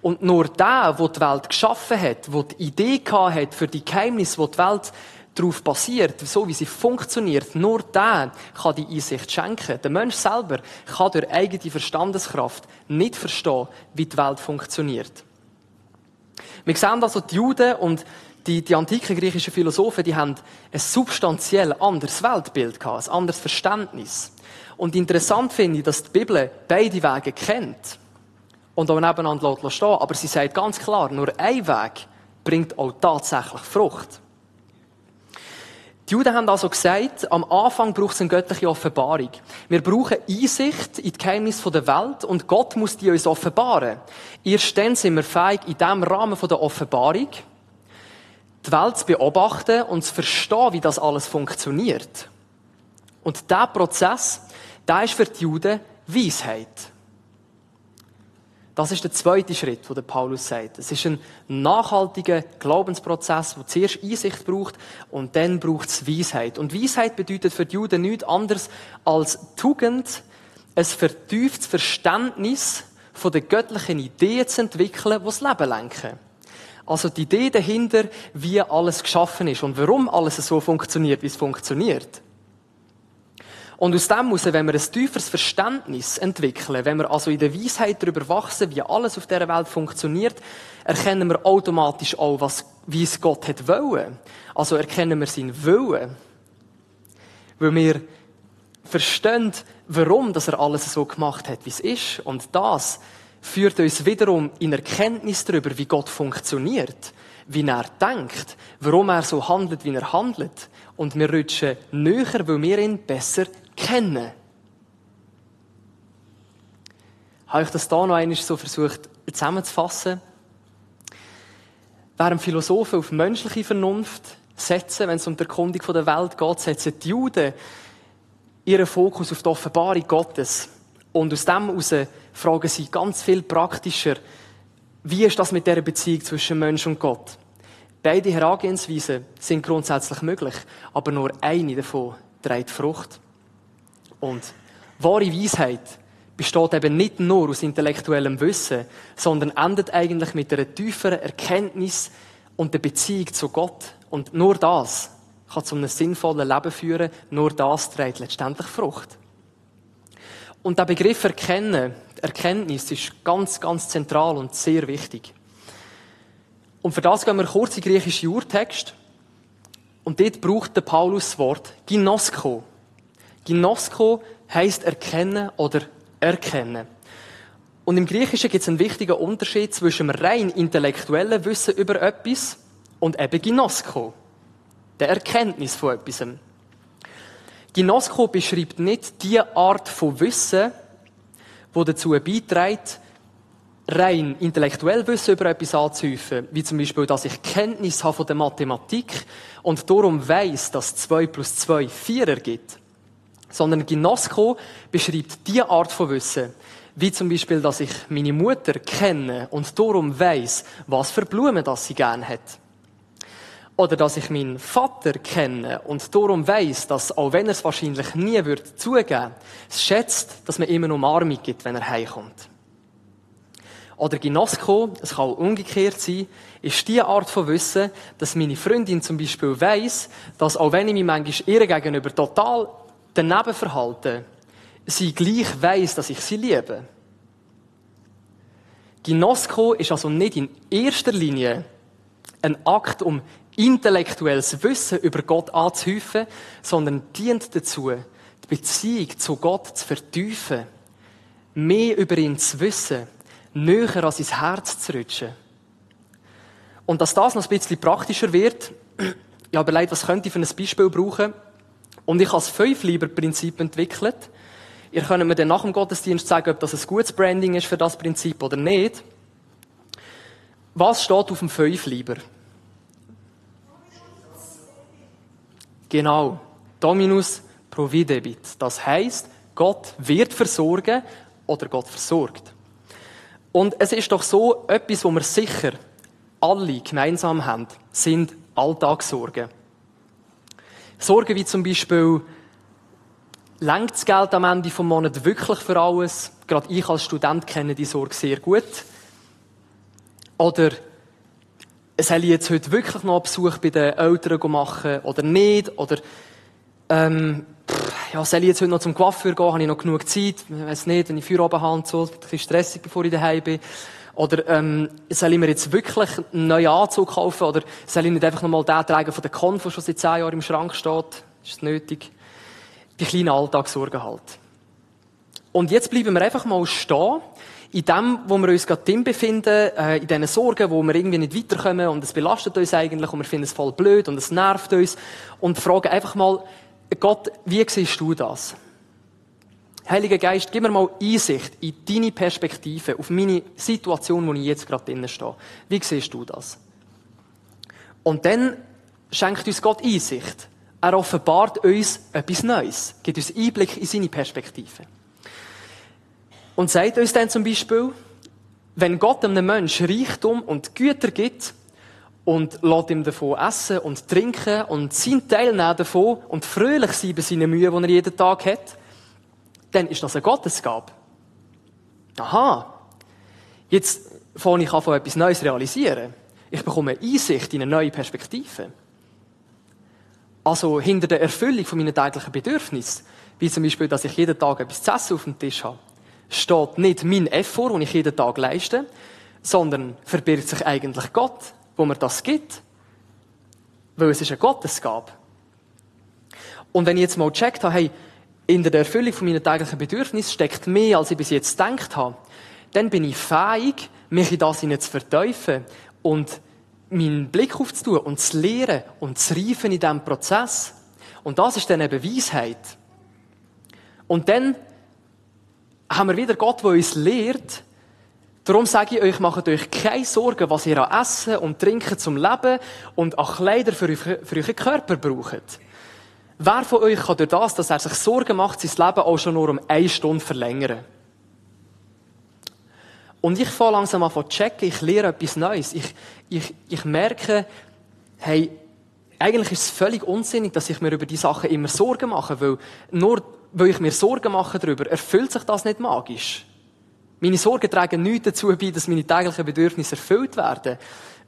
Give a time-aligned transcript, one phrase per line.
[0.00, 4.44] Und nur der, der die Welt geschaffen hat, der die Idee hat für die Geheimnisse,
[4.44, 4.92] die die Welt
[5.38, 9.80] darauf basiert, so wie sie funktioniert, nur der kann die Einsicht schenken.
[9.80, 15.24] Der Mensch selber kann durch eigene Verstandeskraft nicht verstehen, wie die Welt funktioniert.
[16.64, 18.04] Wir sehen also die Juden und
[18.46, 20.34] die, die antiken griechischen Philosophen, die haben
[20.72, 24.32] ein substanziell anderes Weltbild gehabt, ein anderes Verständnis.
[24.76, 27.98] Und interessant finde ich, dass die Bibel beide Wege kennt
[28.74, 32.06] und auch nebeneinander stehen Aber sie sagt ganz klar, nur ein Weg
[32.44, 34.20] bringt auch tatsächlich Frucht.
[36.08, 39.28] Die Juden haben also gesagt, am Anfang braucht es eine göttliche Offenbarung.
[39.68, 43.98] Wir brauchen Einsicht in die Geheimnisse der Welt und Gott muss die uns offenbaren.
[44.42, 47.28] Erst dann sind wir fähig, in diesem Rahmen der Offenbarung
[48.66, 52.30] die Welt zu beobachten und zu verstehen, wie das alles funktioniert.
[53.22, 54.40] Und dieser Prozess,
[54.86, 56.90] der ist für die Juden Weisheit.
[58.78, 60.78] Das ist der zweite Schritt, der Paulus sagt.
[60.78, 61.18] Es ist ein
[61.48, 64.76] nachhaltiger Glaubensprozess, der zuerst Einsicht braucht
[65.10, 66.60] und dann braucht es Weisheit.
[66.60, 68.70] Und Weisheit bedeutet für die Juden nichts anderes
[69.04, 70.22] als Tugend,
[70.76, 76.12] ein vertieftes Verständnis von den göttlichen Ideen zu entwickeln, die das Leben lenken.
[76.86, 81.34] Also die Idee dahinter, wie alles geschaffen ist und warum alles so funktioniert, wie es
[81.34, 82.22] funktioniert.
[83.78, 87.54] Und aus dem muss, wenn wir ein tieferes Verständnis entwickeln, wenn wir also in der
[87.54, 90.34] Weisheit darüber wachsen, wie alles auf dieser Welt funktioniert,
[90.82, 94.18] erkennen wir automatisch auch, was, wie es Gott hat wollen.
[94.52, 96.16] Also erkennen wir seinen Willen.
[97.60, 98.00] Weil wir
[98.82, 99.52] verstehen,
[99.86, 102.20] warum dass er alles so gemacht hat, wie es ist.
[102.24, 102.98] Und das
[103.40, 107.12] führt uns wiederum in Erkenntnis darüber, wie Gott funktioniert,
[107.46, 110.68] wie er denkt, warum er so handelt, wie er handelt.
[110.96, 113.46] Und wir rutschen näher, weil wir ihn besser
[113.78, 114.32] kennen.
[117.46, 120.20] Habe ich das da noch einmal so versucht zusammenzufassen?
[122.16, 126.98] Während Philosophen auf menschliche Vernunft setzen, wenn es um die Erkundung der Welt geht, setzen
[126.98, 127.54] die Juden
[128.64, 130.68] ihren Fokus auf die Offenbarung Gottes.
[131.12, 131.94] Und aus dem heraus
[132.32, 134.16] fragen sie ganz viel praktischer,
[135.04, 137.38] wie ist das mit der Beziehung zwischen Mensch und Gott?
[138.02, 140.54] Beide Herangehensweisen sind grundsätzlich möglich,
[140.92, 143.20] aber nur eine davon trägt Frucht.
[144.20, 144.42] Und
[144.98, 145.98] wahre Weisheit
[146.36, 152.10] besteht eben nicht nur aus intellektuellem Wissen, sondern endet eigentlich mit einer tieferen Erkenntnis
[152.56, 153.94] und der Beziehung zu Gott.
[154.10, 155.10] Und nur das
[155.52, 159.18] kann zu einem sinnvollen Leben führen, nur das trägt letztendlich Frucht.
[160.62, 165.32] Und der Begriff Erkennen, Erkenntnis, ist ganz, ganz zentral und sehr wichtig.
[166.82, 168.94] Und für das gehen wir kurz in griechischen Urtext.
[170.04, 172.62] Und dort braucht der Paulus das Wort Ginosko.
[173.44, 175.82] Ginosko heisst erkennen oder
[176.20, 176.86] erkennen.
[177.84, 182.58] Und im Griechischen gibt es einen wichtigen Unterschied zwischen rein intellektuellen Wissen über etwas
[183.00, 184.12] und eben Ginosko,
[185.00, 186.22] der Erkenntnis von etwas.
[187.72, 190.72] Ginosko beschreibt nicht die Art von Wissen,
[191.74, 193.00] die dazu beiträgt,
[193.88, 198.36] rein intellektuell Wissen über etwas anzuhäufen, wie zum Beispiel, dass ich Kenntnis habe von der
[198.36, 199.24] Mathematik
[199.62, 202.78] und darum weiss, dass 2 plus 2 4 ergibt
[203.50, 204.56] sondern Ginosko
[204.90, 206.52] beschreibt die Art von Wissen,
[206.96, 211.86] wie zum Beispiel, dass ich meine Mutter kenne und darum weiß, was für Blumen das
[211.86, 212.58] sie gern hat.
[213.76, 218.16] Oder dass ich meinen Vater kenne und darum weiß, dass, auch wenn er es wahrscheinlich
[218.16, 219.30] nie wird zugeben,
[219.70, 222.48] es schätzt, dass man ihm eine Umarmung gibt, wenn er heimkommt.
[223.96, 226.26] Oder Ginosko, es kann auch umgekehrt sein,
[226.62, 230.94] ist die Art von Wissen, dass meine Freundin zum Beispiel weiß, dass auch wenn ich
[230.94, 232.68] mich manchmal ihr gegenüber total
[233.18, 234.24] daneben verhalten,
[234.86, 236.84] sie gleich weiss, dass ich sie liebe.
[239.02, 241.64] Ginosko ist also nicht in erster Linie
[242.42, 243.20] ein Akt, um
[243.56, 246.26] intellektuelles Wissen über Gott anzuhäufen,
[246.62, 250.64] sondern dient dazu, die Beziehung zu Gott zu vertiefen,
[251.54, 253.08] mehr über ihn zu wissen,
[253.52, 255.32] näher an sein Herz zu rutschen.
[256.86, 258.72] Und dass das noch ein bisschen praktischer wird,
[259.52, 261.34] ja, überlegt, was könnte ich für ein Beispiel brauchen?
[262.08, 264.30] Und ich habe das Fünf-Lieber-Prinzip entwickelt.
[264.92, 267.76] Ihr könnt mir dann nach dem Gottesdienst sagen, ob das ein gutes Branding ist für
[267.76, 269.04] das Prinzip oder nicht.
[270.74, 272.14] Was steht auf dem Fünf-Lieber?
[275.90, 276.40] Genau.
[276.80, 278.56] Dominus providebit.
[278.58, 281.02] Das heißt, Gott wird versorgen
[281.46, 282.54] oder Gott versorgt.
[283.52, 285.72] Und es ist doch so, etwas, wo wir sicher
[286.40, 289.57] alle gemeinsam haben, sind Alltagssorgen.
[290.98, 292.20] Sorgen wie zum Beispiel,
[293.60, 296.32] lenkt das Geld am Ende des Monats wirklich für alles?
[296.46, 298.64] Gerade ich als Student kenne die Sorge sehr gut.
[300.38, 300.70] Oder
[302.00, 305.78] soll ich jetzt heute wirklich noch Besuch bei den Eltern machen oder nicht?
[305.78, 305.98] Oder
[306.88, 307.46] ähm,
[308.12, 309.52] ja, soll ich jetzt heute noch zum Coiffeur gehen?
[309.52, 310.36] Habe ich noch genug Zeit?
[310.48, 313.42] Ich weiß nicht, wenn ich Feierabend habe und so, ein bisschen stressig, bevor ich daheim
[313.42, 313.60] bin.
[314.18, 317.44] Oder ähm, soll ich mir jetzt wirklich einen neuen Anzug kaufen?
[317.44, 320.32] Oder soll ich nicht einfach nochmal den tragen von der Konf, der seit zehn Jahren
[320.32, 321.22] im Schrank steht?
[321.44, 322.10] Ist es nötig?
[322.98, 324.40] Die kleinen Alltagssorgen halt.
[325.52, 327.20] Und jetzt bleiben wir einfach mal stehen,
[327.70, 331.18] in dem, wo wir uns gerade drin befinden, äh, in diesen Sorgen, wo wir irgendwie
[331.18, 334.32] nicht weiterkommen und es belastet uns eigentlich und wir finden es voll blöd und es
[334.32, 334.96] nervt uns
[335.38, 336.42] und fragen einfach mal,
[336.98, 338.56] Gott, wie siehst du das?
[339.90, 344.66] Heiliger Geist, gib mir mal Einsicht in deine Perspektive, auf meine Situation, wo ich jetzt
[344.66, 345.34] gerade drinnen stehe.
[345.68, 346.58] Wie siehst du das?
[348.02, 348.58] Und dann
[349.10, 350.48] schenkt uns Gott Einsicht.
[350.80, 354.84] Er offenbart uns etwas Neues, gibt uns Einblick in seine Perspektive.
[356.54, 357.90] Und sagt uns dann zum Beispiel,
[358.76, 361.54] wenn Gott einem Menschen Reichtum und Güter gibt
[362.24, 367.22] und lässt ihm davon essen und trinken und sein Teil davon und fröhlich sein bei
[367.22, 368.77] seinen Mühen, die er jeden Tag hat,
[369.70, 370.92] dann ist das eine Gottesgabe.
[372.18, 372.74] Aha.
[373.68, 376.14] Jetzt fange ich an, von etwas Neues realisieren.
[376.50, 378.72] Ich bekomme Einsicht in eine neue Perspektive.
[380.44, 383.04] Also hinter der Erfüllung von meinen täglichen Bedürfnissen,
[383.38, 385.78] wie zum Beispiel, dass ich jeden Tag etwas zu essen auf dem Tisch habe,
[386.30, 388.86] steht nicht mein Effort, den ich jeden Tag leiste,
[389.42, 392.62] sondern verbirgt sich eigentlich Gott, wo mir das gibt.
[393.96, 395.12] Weil es ist eine Gottesgabe.
[396.72, 397.90] Und wenn ich jetzt mal gecheckt habe, hey,
[398.48, 402.16] in der Erfüllung von meinen täglichen Bedürfnissen steckt mehr, als ich bis jetzt gedacht habe,
[402.72, 405.66] dann bin ich fähig, mich in das zu verteufeln
[406.00, 406.40] und
[406.88, 410.72] meinen Blick aufzutun und zu lehren und zu reifen in diesem Prozess.
[411.22, 412.56] Und das ist dann eben Weisheit.
[414.06, 414.56] Und dann
[415.90, 417.62] haben wir wieder Gott, der uns lehrt.
[418.44, 422.16] Darum sage ich euch, macht euch keine Sorgen, was ihr an Essen und Trinken zum
[422.16, 422.58] Leben
[422.94, 425.60] und an Kleider für, für euren Körper braucht.
[426.38, 429.34] Wer von euch kann durch das, dass er sich Sorgen macht, sein Leben auch schon
[429.34, 430.84] nur um eine Stunde verlängern?
[433.20, 435.72] Und ich fange langsam an zu checken, ich lehre etwas Neues.
[435.72, 435.94] Ich,
[436.28, 437.46] ich, ich merke,
[438.18, 438.50] hey,
[439.18, 442.58] eigentlich ist es völlig unsinnig, dass ich mir über die Sachen immer Sorgen mache, weil
[442.92, 443.22] nur
[443.52, 446.44] weil ich mir Sorgen mache darüber, erfüllt sich das nicht magisch.
[447.20, 450.78] Meine Sorgen tragen nichts dazu bei, dass meine täglichen Bedürfnisse erfüllt werden,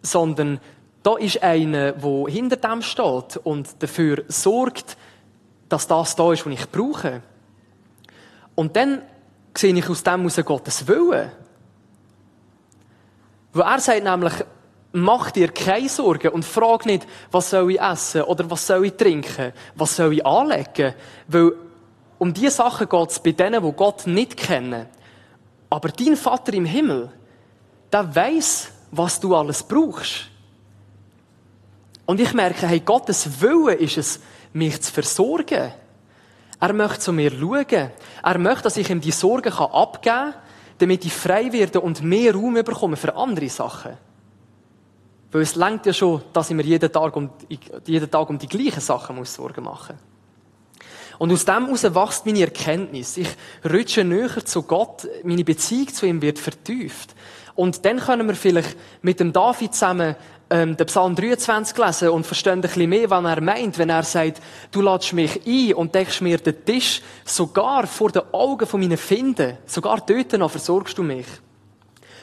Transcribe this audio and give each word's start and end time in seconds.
sondern 0.03 0.61
da 1.02 1.16
ist 1.16 1.42
einer, 1.42 1.92
der 1.92 2.24
hinter 2.28 2.56
dem 2.56 2.82
steht 2.82 3.38
und 3.42 3.82
dafür 3.82 4.24
sorgt, 4.28 4.96
dass 5.68 5.86
das 5.86 6.16
da 6.16 6.32
ist, 6.32 6.44
was 6.44 6.52
ich 6.52 6.70
brauche. 6.70 7.22
Und 8.54 8.76
dann 8.76 9.02
sehe 9.56 9.74
ich 9.74 9.88
aus 9.88 10.02
dem 10.02 10.26
aus 10.26 10.36
Gottes 10.44 10.86
Willen. 10.86 11.30
Weil 13.52 13.62
er 13.62 13.80
sagt 13.80 14.04
nämlich, 14.04 14.32
mach 14.92 15.30
dir 15.30 15.48
keine 15.48 15.88
Sorgen 15.88 16.28
und 16.28 16.44
frag 16.44 16.86
nicht, 16.86 17.06
was 17.30 17.50
soll 17.50 17.72
ich 17.72 17.80
essen 17.80 18.22
oder 18.22 18.48
was 18.50 18.66
soll 18.66 18.86
ich 18.86 18.94
trinken, 18.94 19.52
was 19.74 19.96
soll 19.96 20.14
ich 20.14 20.26
anlegen. 20.26 20.94
Weil 21.28 21.52
um 22.18 22.34
diese 22.34 22.50
Sachen 22.50 22.88
geht 22.88 23.10
es 23.10 23.18
bei 23.18 23.32
denen, 23.32 23.62
die 23.62 23.72
Gott 23.72 24.06
nicht 24.06 24.36
kennen. 24.36 24.86
Aber 25.70 25.88
dein 25.88 26.16
Vater 26.16 26.52
im 26.52 26.64
Himmel, 26.64 27.10
der 27.92 28.14
weiß, 28.14 28.70
was 28.90 29.18
du 29.20 29.34
alles 29.34 29.62
brauchst. 29.62 30.30
Und 32.11 32.18
ich 32.18 32.35
merke, 32.35 32.66
hey, 32.66 32.81
Gottes 32.81 33.40
Wille 33.40 33.75
ist 33.75 33.96
es, 33.96 34.20
mich 34.53 34.83
zu 34.83 34.92
versorgen. 34.92 35.73
Er 36.59 36.73
möchte 36.73 36.99
zu 36.99 37.12
mir 37.12 37.31
schauen. 37.31 37.92
Er 38.25 38.38
möchte, 38.38 38.64
dass 38.64 38.77
ich 38.79 38.90
ihm 38.90 39.01
die 39.01 39.12
Sorgen 39.12 39.53
abgeben 39.53 40.03
kann, 40.03 40.35
damit 40.79 41.05
ich 41.05 41.12
frei 41.12 41.53
werde 41.53 41.81
und 41.81 42.03
mehr 42.03 42.35
Raum 42.35 42.55
bekomme 42.55 42.96
für 42.96 43.14
andere 43.14 43.49
Sachen. 43.49 43.96
Weil 45.31 45.42
es 45.42 45.55
längt 45.55 45.87
ja 45.87 45.92
schon, 45.92 46.20
dass 46.33 46.51
ich 46.51 46.57
mir 46.57 46.64
jeden 46.64 46.90
Tag 46.90 47.14
um, 47.14 47.31
jeden 47.87 48.11
Tag 48.11 48.29
um 48.29 48.38
die 48.38 48.49
gleichen 48.49 48.81
Sachen 48.81 49.14
muss 49.14 49.33
Sorgen 49.33 49.62
machen 49.62 49.96
Und 51.16 51.31
aus 51.31 51.44
dem 51.44 51.66
heraus 51.66 51.85
wächst 51.85 52.27
meine 52.27 52.40
Erkenntnis. 52.40 53.18
Ich 53.18 53.29
rutsche 53.73 54.03
näher 54.03 54.44
zu 54.44 54.64
Gott, 54.64 55.07
meine 55.23 55.44
Beziehung 55.44 55.94
zu 55.94 56.07
ihm 56.07 56.20
wird 56.20 56.40
vertieft. 56.40 57.14
Und 57.55 57.85
dann 57.85 57.99
können 57.99 58.27
wir 58.27 58.35
vielleicht 58.35 58.77
mit 59.01 59.20
dem 59.20 59.33
David 59.33 59.75
zusammen 59.75 60.16
ähm, 60.50 60.76
den 60.76 60.86
Psalm 60.86 61.14
23 61.14 61.78
lesen 61.78 62.08
und 62.08 62.26
verstehen 62.26 62.54
ein 62.54 62.60
bisschen 62.60 62.90
mehr, 62.90 63.08
was 63.08 63.24
er 63.24 63.40
meint, 63.40 63.78
wenn 63.78 63.88
er 63.88 64.02
sagt, 64.02 64.42
du 64.72 64.82
ladst 64.82 65.12
mich 65.12 65.40
ein 65.46 65.74
und 65.74 65.94
deckst 65.94 66.20
mir 66.20 66.38
den 66.38 66.64
Tisch 66.64 67.00
sogar 67.24 67.86
vor 67.86 68.10
den 68.10 68.22
Augen 68.32 68.66
von 68.66 68.80
meinen 68.80 68.98
Finden. 68.98 69.56
Sogar 69.66 70.00
dort 70.00 70.32
noch 70.32 70.50
versorgst 70.50 70.98
du 70.98 71.04
mich. 71.04 71.26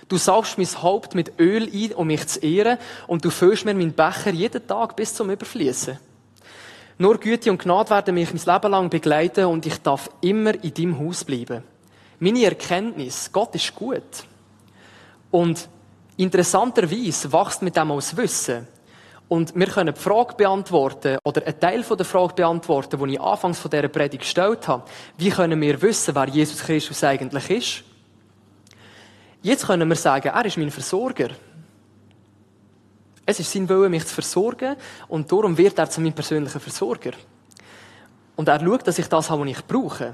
Du 0.10 0.18
saugst 0.18 0.58
mein 0.58 0.68
Haupt 0.82 1.16
mit 1.16 1.40
Öl 1.40 1.70
ein, 1.74 1.94
um 1.94 2.08
mich 2.08 2.28
zu 2.28 2.40
ehren, 2.40 2.78
und 3.08 3.26
du 3.26 3.30
füllst 3.30 3.66
mir 3.66 3.74
meinen 3.74 3.94
Becher 3.94 4.32
jeden 4.32 4.66
Tag 4.66 4.96
bis 4.96 5.14
zum 5.14 5.30
Überfließen. 5.30 5.98
Nur 6.98 7.20
Güte 7.20 7.52
und 7.52 7.62
Gnade 7.62 7.90
werden 7.90 8.16
mich 8.16 8.34
mein 8.34 8.56
Leben 8.56 8.72
lang 8.72 8.90
begleiten 8.90 9.46
und 9.46 9.66
ich 9.66 9.78
darf 9.82 10.10
immer 10.22 10.54
in 10.64 10.74
deinem 10.74 11.00
Haus 11.00 11.24
bleiben. 11.24 11.64
Meine 12.20 12.46
Erkenntnis, 12.46 13.30
Gott 13.32 13.54
ist 13.54 13.76
gut. 13.76 14.02
Und 15.30 15.70
interessanterweise 16.18 17.32
wächst 17.32 17.62
mit 17.62 17.76
dem 17.76 17.92
aus 17.92 18.16
Wissen. 18.18 18.68
Und 19.30 19.54
wir 19.56 19.68
können 19.68 19.94
die 19.94 20.00
Frage 20.00 20.36
beantworten, 20.36 21.18
oder 21.24 21.46
einen 21.46 21.60
Teil 21.60 21.84
der 21.84 22.06
Frage 22.06 22.34
beantworten, 22.34 22.98
die 23.04 23.14
ich 23.14 23.22
anfangs 23.22 23.60
von 23.60 23.70
dieser 23.70 23.90
Predigt 23.90 24.24
gestellt 24.24 24.68
habe. 24.68 24.84
Wie 25.18 25.30
können 25.30 25.60
wir 25.60 25.82
wissen, 25.82 26.16
wer 26.16 26.28
Jesus 26.30 26.64
Christus 26.64 27.04
eigentlich 27.04 27.50
ist? 27.50 27.84
Jetzt 29.42 29.68
können 29.68 29.88
wir 29.88 29.96
sagen, 29.96 30.30
er 30.30 30.46
ist 30.46 30.58
mein 30.58 30.72
Versorger. 30.72 31.30
Es 33.26 33.40
ist 33.42 33.52
sein 33.52 33.68
Wille, 33.68 33.90
mich 33.90 34.06
zu 34.06 34.14
versorgen 34.16 34.78
und 35.10 35.30
darum 35.30 35.58
wird 35.58 35.78
er 35.78 35.90
zu 35.90 36.00
meinem 36.00 36.14
persönlichen 36.14 36.62
Versorger. 36.62 37.12
Und 38.38 38.48
er 38.48 38.60
schaut, 38.60 38.88
dass 38.88 39.00
ich 39.00 39.08
das 39.08 39.30
habe, 39.30 39.42
was 39.42 39.50
ich 39.50 39.66
brauche. 39.66 40.14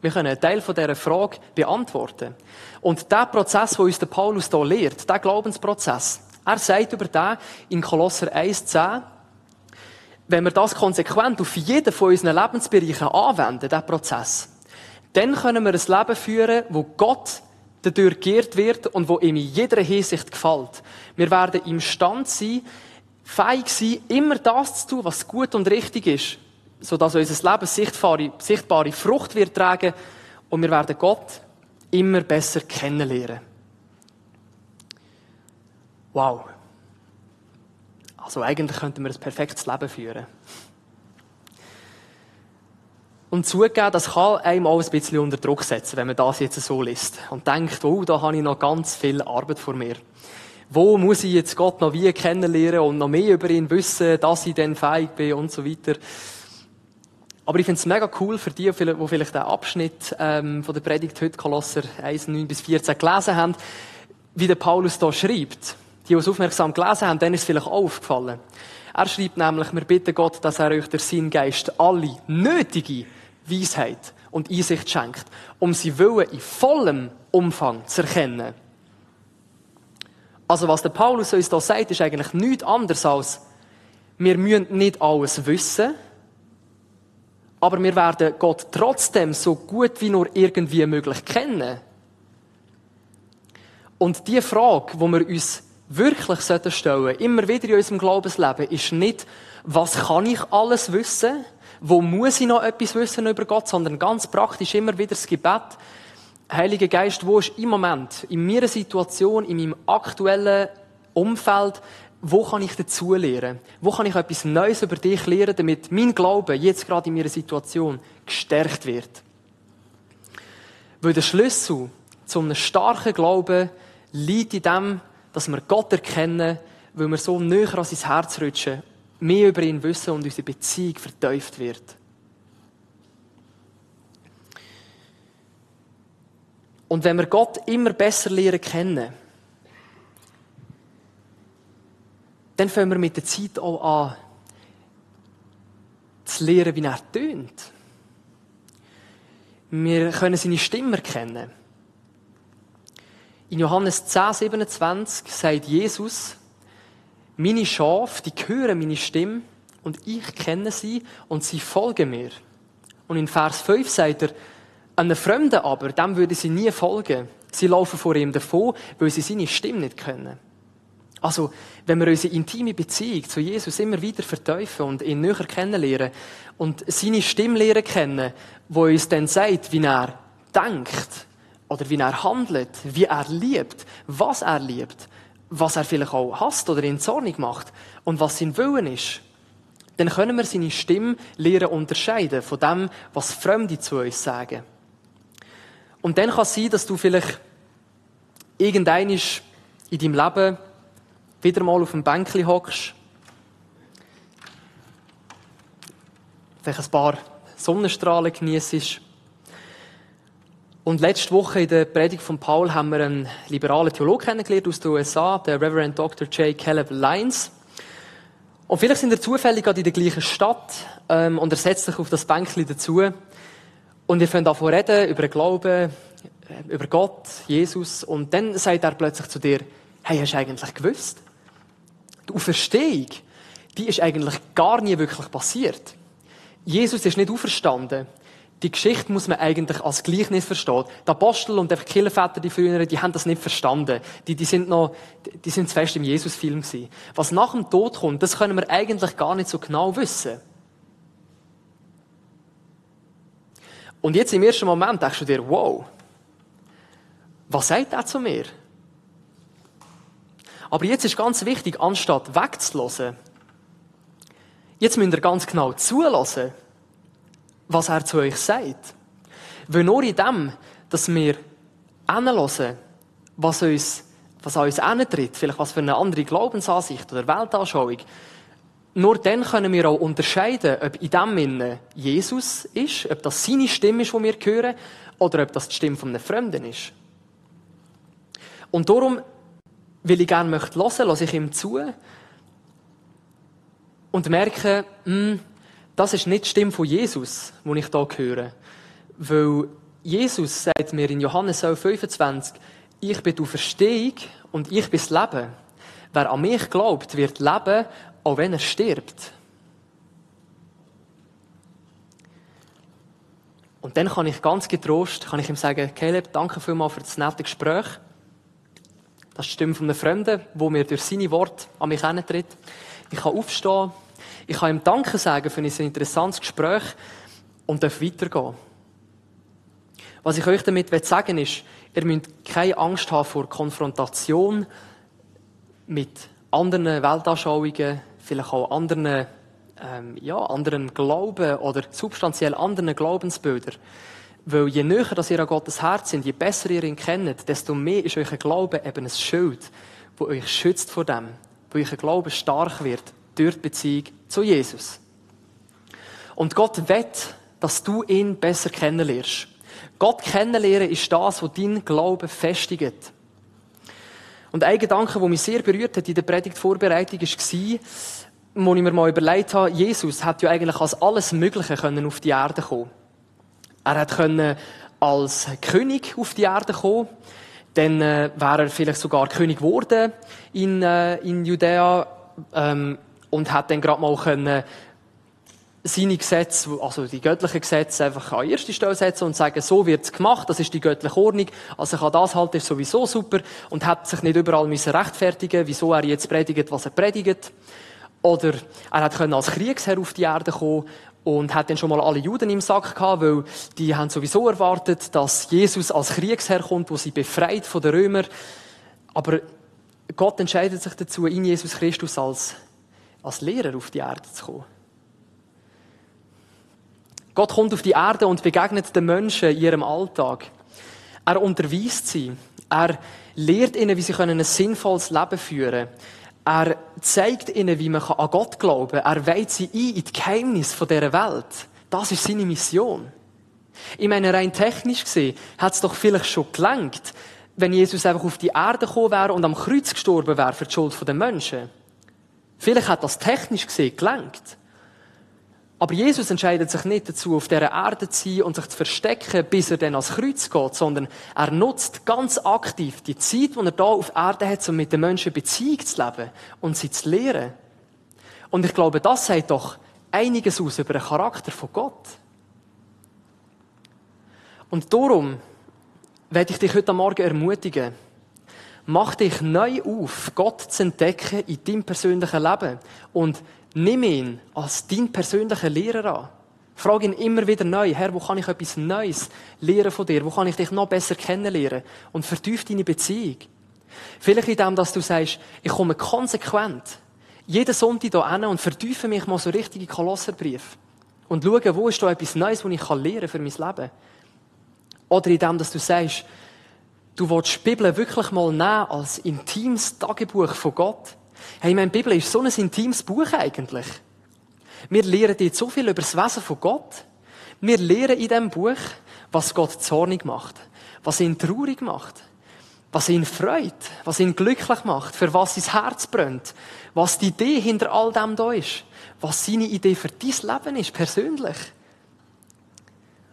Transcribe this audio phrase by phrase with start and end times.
[0.00, 2.34] Wir können einen Teil dieser Frage beantworten.
[2.80, 7.38] Und der Prozess, den uns Paulus hier lehrt, der Glaubensprozess, er sagt über den
[7.70, 9.02] in Kolosser 1,10,
[10.28, 14.48] wenn wir das konsequent auf jeden von unseren Lebensbereichen anwenden, diesen Prozess,
[15.12, 17.42] dann können wir ein Leben führen, wo Gott
[17.82, 20.82] dadurch geehrt wird und wo ihm in jeder Hinsicht gefällt.
[21.14, 22.62] Wir werden im Stand sein,
[23.24, 26.38] fähig sein, immer das zu tun, was gut und richtig ist,
[26.80, 29.92] sodass unser Leben sichtbare, sichtbare Frucht wird tragen
[30.50, 31.40] und wir werden Gott
[31.90, 33.40] immer besser kennenlernen.
[36.12, 36.44] Wow.
[38.16, 40.26] Also eigentlich könnten wir ein perfektes Leben führen.
[43.28, 46.60] Und zugeben, das kann einem auch ein bisschen unter Druck setzen, wenn man das jetzt
[46.60, 47.18] so liest.
[47.30, 49.96] Und denkt, oh, da habe ich noch ganz viel Arbeit vor mir.
[50.70, 54.46] Wo muss ich jetzt Gott noch wie kennenlernen und noch mehr über ihn wissen, dass
[54.46, 55.94] ich dann fähig bin und so weiter.
[57.48, 60.80] Aber ich finde es mega cool für die, die vielleicht den Abschnitt ähm, von der
[60.80, 63.54] Predigt heute, Kolosser 1, 9 bis 14, gelesen haben,
[64.34, 65.76] wie der Paulus da schreibt.
[66.08, 68.40] Die, die es aufmerksam gelesen haben, denen ist es vielleicht auch aufgefallen.
[68.92, 73.06] Er schreibt nämlich, wir bitten Gott, dass er euch der Sinngeist alle nötige
[73.46, 75.26] Weisheit und Einsicht schenkt,
[75.60, 78.54] um sie Willen in vollem Umfang zu erkennen.
[80.48, 83.40] Also was der Paulus uns da sagt, ist eigentlich nichts anderes als,
[84.18, 85.94] wir müssen nicht alles wissen,
[87.60, 91.80] aber wir werden Gott trotzdem so gut wie nur irgendwie möglich kennen.
[93.98, 98.92] Und die Frage, wo wir uns wirklich stellen sollten, immer wieder in unserem Glaubensleben, ist
[98.92, 99.26] nicht,
[99.64, 101.44] was kann ich alles wissen,
[101.80, 105.62] wo muss ich noch etwas wissen über Gott, sondern ganz praktisch immer wieder das Gebet.
[106.50, 110.68] Heiliger Geist, wo ist im Moment, in meiner Situation, in meinem aktuellen
[111.12, 111.80] Umfeld,
[112.22, 113.60] wo kann ich dazu lernen?
[113.80, 117.28] Wo kann ich etwas Neues über dich lernen, damit mein Glaube jetzt gerade in meiner
[117.28, 119.22] Situation gestärkt wird?
[121.00, 121.90] Weil der Schlüssel
[122.24, 123.70] zu einem starken Glauben
[124.12, 125.00] liegt in dem,
[125.32, 126.58] dass wir Gott erkennen,
[126.94, 128.82] weil wir so näher an sein Herz rutschen
[129.20, 131.82] mehr über ihn wissen und unsere Beziehung verteuft wird.
[136.88, 139.12] Und wenn wir Gott immer besser lernen kennen,
[142.56, 144.16] dann fangen wir mit der Zeit auch an,
[146.24, 147.72] zu lernen, wie er tönt.
[149.70, 151.50] Wir können seine Stimme erkennen.
[153.50, 156.36] In Johannes 10, 27 sagt Jesus,
[157.36, 159.42] meine Schafe, die hören meine Stimme
[159.82, 162.30] und ich kenne sie und sie folgen mir.
[163.06, 164.30] Und in Vers 5 sagt er,
[164.96, 167.28] einem Fremden aber, dem würde sie nie folgen.
[167.52, 170.38] Sie laufen vor ihm davon, weil sie seine Stimme nicht kennen.
[171.20, 171.52] Also,
[171.86, 176.10] wenn wir unsere intime Beziehung zu Jesus immer wieder verteufeln und ihn näher kennenlernen
[176.58, 178.32] und seine Stimme lernen kennen,
[178.68, 180.18] wo uns dann sagt, wie er
[180.54, 181.26] denkt
[181.68, 185.08] oder wie er handelt, wie er liebt, was er liebt,
[185.48, 187.72] was er vielleicht auch hasst oder in Zornig macht
[188.04, 189.20] und was sein Willen ist,
[189.96, 194.62] dann können wir seine Stimme lernen unterscheiden von dem, was Fremde zu uns sagen.
[196.02, 197.40] Und dann kann es sein, dass du vielleicht
[198.58, 200.58] irgendein in deinem Leben
[201.46, 202.92] wieder mal auf dem Bänkchen hockst,
[206.62, 207.18] vielleicht ein paar
[207.54, 209.00] Sonnenstrahlen genießt.
[210.82, 214.80] Und letzte Woche in der Predigt von Paul haben wir einen liberalen Theologen kennengelernt aus
[214.80, 216.26] den USA, den Reverend Dr.
[216.26, 216.58] J.
[216.58, 217.52] Caleb Lyons.
[218.66, 220.72] Und vielleicht sind wir zufällig gerade in der gleichen Stadt
[221.08, 223.02] ähm, und er setzt sich auf das Bänkchen dazu.
[224.08, 225.88] Und wir fangen davon reden, über den Glauben, äh,
[226.68, 228.02] über Gott, Jesus.
[228.02, 229.60] Und dann sagt er plötzlich zu dir,
[230.02, 231.20] hey, hast du eigentlich gewusst?
[232.28, 233.06] Die Auferstehung,
[233.76, 235.94] die ist eigentlich gar nie wirklich passiert.
[236.64, 238.06] Jesus ist nicht auferstanden.
[238.62, 240.84] Die Geschichte muss man eigentlich als Gleichnis verstehen.
[241.06, 244.00] Die Apostel und die Kirchenväter, die früheren, die haben das nicht verstanden.
[244.26, 244.94] Die, die sind noch,
[245.44, 246.88] die sind zu fest im Jesus-Film gewesen.
[247.14, 250.40] Was nach dem Tod kommt, das können wir eigentlich gar nicht so genau wissen.
[254.00, 255.84] Und jetzt im ersten Moment denkst du dir, wow,
[257.48, 258.44] was sagt er zu mir?
[260.70, 263.16] Aber jetzt ist ganz wichtig, anstatt wegzulassen,
[264.78, 266.52] jetzt müsst ihr ganz genau zulassen,
[267.68, 268.94] was er zu euch sagt.
[269.68, 270.52] Weil nur in dem,
[270.90, 271.36] dass wir
[272.08, 272.78] hinhören,
[273.36, 274.04] was uns,
[274.42, 277.98] was an uns hintritt, vielleicht was für eine andere Glaubensansicht oder Weltanschauung,
[278.94, 283.68] nur dann können wir auch unterscheiden, ob in dem Sinne Jesus ist, ob das seine
[283.68, 284.74] Stimme ist, die wir hören,
[285.18, 286.92] oder ob das die Stimme von einem Fremden ist.
[288.70, 289.20] Und darum
[290.08, 291.80] weil ich gerne möchte hören, lasse ich ihm zu
[294.12, 295.40] und merke, mh, hm,
[295.96, 298.52] das ist nicht die Stimme von Jesus, die ich hier höre.
[299.18, 299.68] Weil
[300.04, 302.60] Jesus sagt mir in Johannes 11, 25,
[303.00, 304.14] ich bin die Verstehung
[304.52, 305.48] und ich bin das Leben.
[306.12, 307.86] Wer an mich glaubt, wird leben,
[308.22, 309.32] auch wenn er stirbt.
[313.80, 317.18] Und dann kann ich ganz getrost, kann ich ihm sagen, Caleb, danke vielmals für das
[317.18, 317.86] nette Gespräch.
[319.36, 322.46] Das ist die Stimme von einem Fremden, wo mir durch seine Worte an mich herantritt.
[323.10, 323.90] Ich kann aufstehen.
[324.46, 326.82] Ich kann ihm Danke sagen für ein interessantes Gespräch
[327.66, 328.54] und darf weitergehen.
[330.22, 334.64] Was ich euch damit sagen will, ist, ihr müsst keine Angst haben vor Konfrontation
[335.86, 339.26] mit anderen Weltanschauungen, vielleicht auch anderen,
[339.82, 343.74] ähm, ja, anderen Glauben oder substanziell anderen Glaubensbildern.
[344.48, 347.74] Weil je näher dass ihr an Gottes Herz sind, je besser ihr ihn kennt, desto
[347.74, 349.58] mehr ist euer Glaube eben ein Schild,
[350.16, 351.30] wo euch schützt vor dem,
[351.72, 353.02] wo euer Glaube stark wird
[353.34, 355.00] durch die Beziehung zu Jesus.
[356.36, 357.06] Und Gott will,
[357.58, 359.48] dass du ihn besser kennenlernst.
[359.98, 363.12] Gott kennenlernen ist das, was dein Glaube festigt.
[364.52, 367.78] Und ein Gedanke, der mich sehr berührt hat in der Predigtvorbereitung, war,
[368.54, 372.20] wo ich mir mal überlegt habe, Jesus hat ja eigentlich als alles Mögliche können auf
[372.20, 372.90] die Erde kommen
[373.86, 374.56] er hat können
[374.98, 377.08] als König auf die Erde kommen.
[377.74, 380.12] Dann äh, wäre er vielleicht sogar König geworden
[380.52, 382.06] in, äh, in Judäa
[382.54, 382.98] ähm,
[383.30, 384.64] und hat dann gerade mal können
[385.84, 390.10] seine Gesetze, also die göttlichen Gesetze, einfach an erste Stelle setzen und sagen, so wird's
[390.10, 391.46] gemacht, das ist die göttliche Ordnung,
[391.76, 393.38] also ich kann das halten, ist sowieso super
[393.70, 397.52] und hat sich nicht überall müssen rechtfertigen, wieso er jetzt predigt, was er predigt.
[398.26, 398.54] Oder
[398.90, 400.84] er hat als Kriegsherr auf die Erde kommen
[401.22, 403.44] und hat dann schon mal alle Juden im Sack gehabt, weil
[403.78, 408.26] die haben sowieso erwartet, dass Jesus als Kriegsherr kommt, wo sie befreit von den Römern.
[409.14, 409.38] Aber
[410.16, 412.56] Gott entscheidet sich dazu, in Jesus Christus als,
[413.22, 414.64] als Lehrer auf die Erde zu kommen.
[417.36, 420.46] Gott kommt auf die Erde und begegnet den Menschen in ihrem Alltag.
[421.24, 422.32] Er unterweist sie.
[422.68, 422.98] Er
[423.36, 426.16] lehrt ihnen, wie sie ein sinnvolles Leben führen können.
[426.46, 429.16] Er zeigt ihnen, wie man an Gott glauben kann.
[429.16, 431.66] Er weiht sie ein in die Geheimnis dieser Welt.
[431.90, 433.10] Das ist seine Mission.
[433.98, 437.12] Ich meine, rein technisch gesehen hat es doch vielleicht schon gelangt,
[437.56, 440.72] wenn Jesus einfach auf die Erde gekommen wäre und am Kreuz gestorben wäre für die
[440.72, 441.68] Schuld der Menschen.
[442.58, 444.56] Vielleicht hat das technisch gesehen gelangt.
[445.78, 449.44] Aber Jesus entscheidet sich nicht dazu, auf dieser Erde zu sein und sich zu verstecken,
[449.50, 453.72] bis er dann ans Kreuz geht, sondern er nutzt ganz aktiv die Zeit, die er
[453.72, 456.30] da auf Erde hat, um mit den Menschen Beziehung zu leben
[456.62, 457.52] und sie zu lehren.
[458.50, 459.76] Und ich glaube, das sagt doch
[460.10, 462.08] einiges aus über den Charakter von Gott.
[464.70, 465.36] Und darum
[466.30, 467.92] werde ich dich heute Morgen ermutigen,
[468.86, 472.78] mach dich neu auf, Gott zu entdecken in deinem persönlichen Leben
[473.12, 473.42] und
[473.76, 476.28] nimm ihn als dein persönlicher Lehrer an.
[476.74, 479.28] Frag ihn immer wieder neu, Herr, wo kann ich etwas Neues
[479.60, 480.24] lernen von dir?
[480.24, 481.82] Wo kann ich dich noch besser kennenlernen?
[482.12, 483.36] Und vertief deine Beziehung.
[484.18, 486.98] Vielleicht in dem, dass du sagst, ich komme konsequent
[487.46, 490.76] jeden Sonntag hier hin und vertiefe mich mal so richtig in Kolosserbrief.
[491.28, 493.90] Und schaue, wo ist da etwas Neues, was ich lernen für mein Leben.
[495.08, 496.24] Oder in dem, dass du sagst,
[497.14, 501.16] du willst die Bibel wirklich mal nehmen als intimes Tagebuch von Gott.
[501.60, 503.86] Hey, meine Bibel ist so ein intimes Buch eigentlich.
[504.90, 507.04] Wir lernen dort so viel über das Wesen von Gott.
[507.60, 508.76] Wir lernen in diesem Buch,
[509.32, 510.54] was Gott zornig macht,
[511.02, 512.22] was ihn traurig macht,
[512.92, 516.54] was ihn freut, was ihn glücklich macht, für was sein Herz brennt,
[516.94, 518.84] was die Idee hinter all dem da ist,
[519.20, 521.56] was seine Idee für dein Leben ist, persönlich.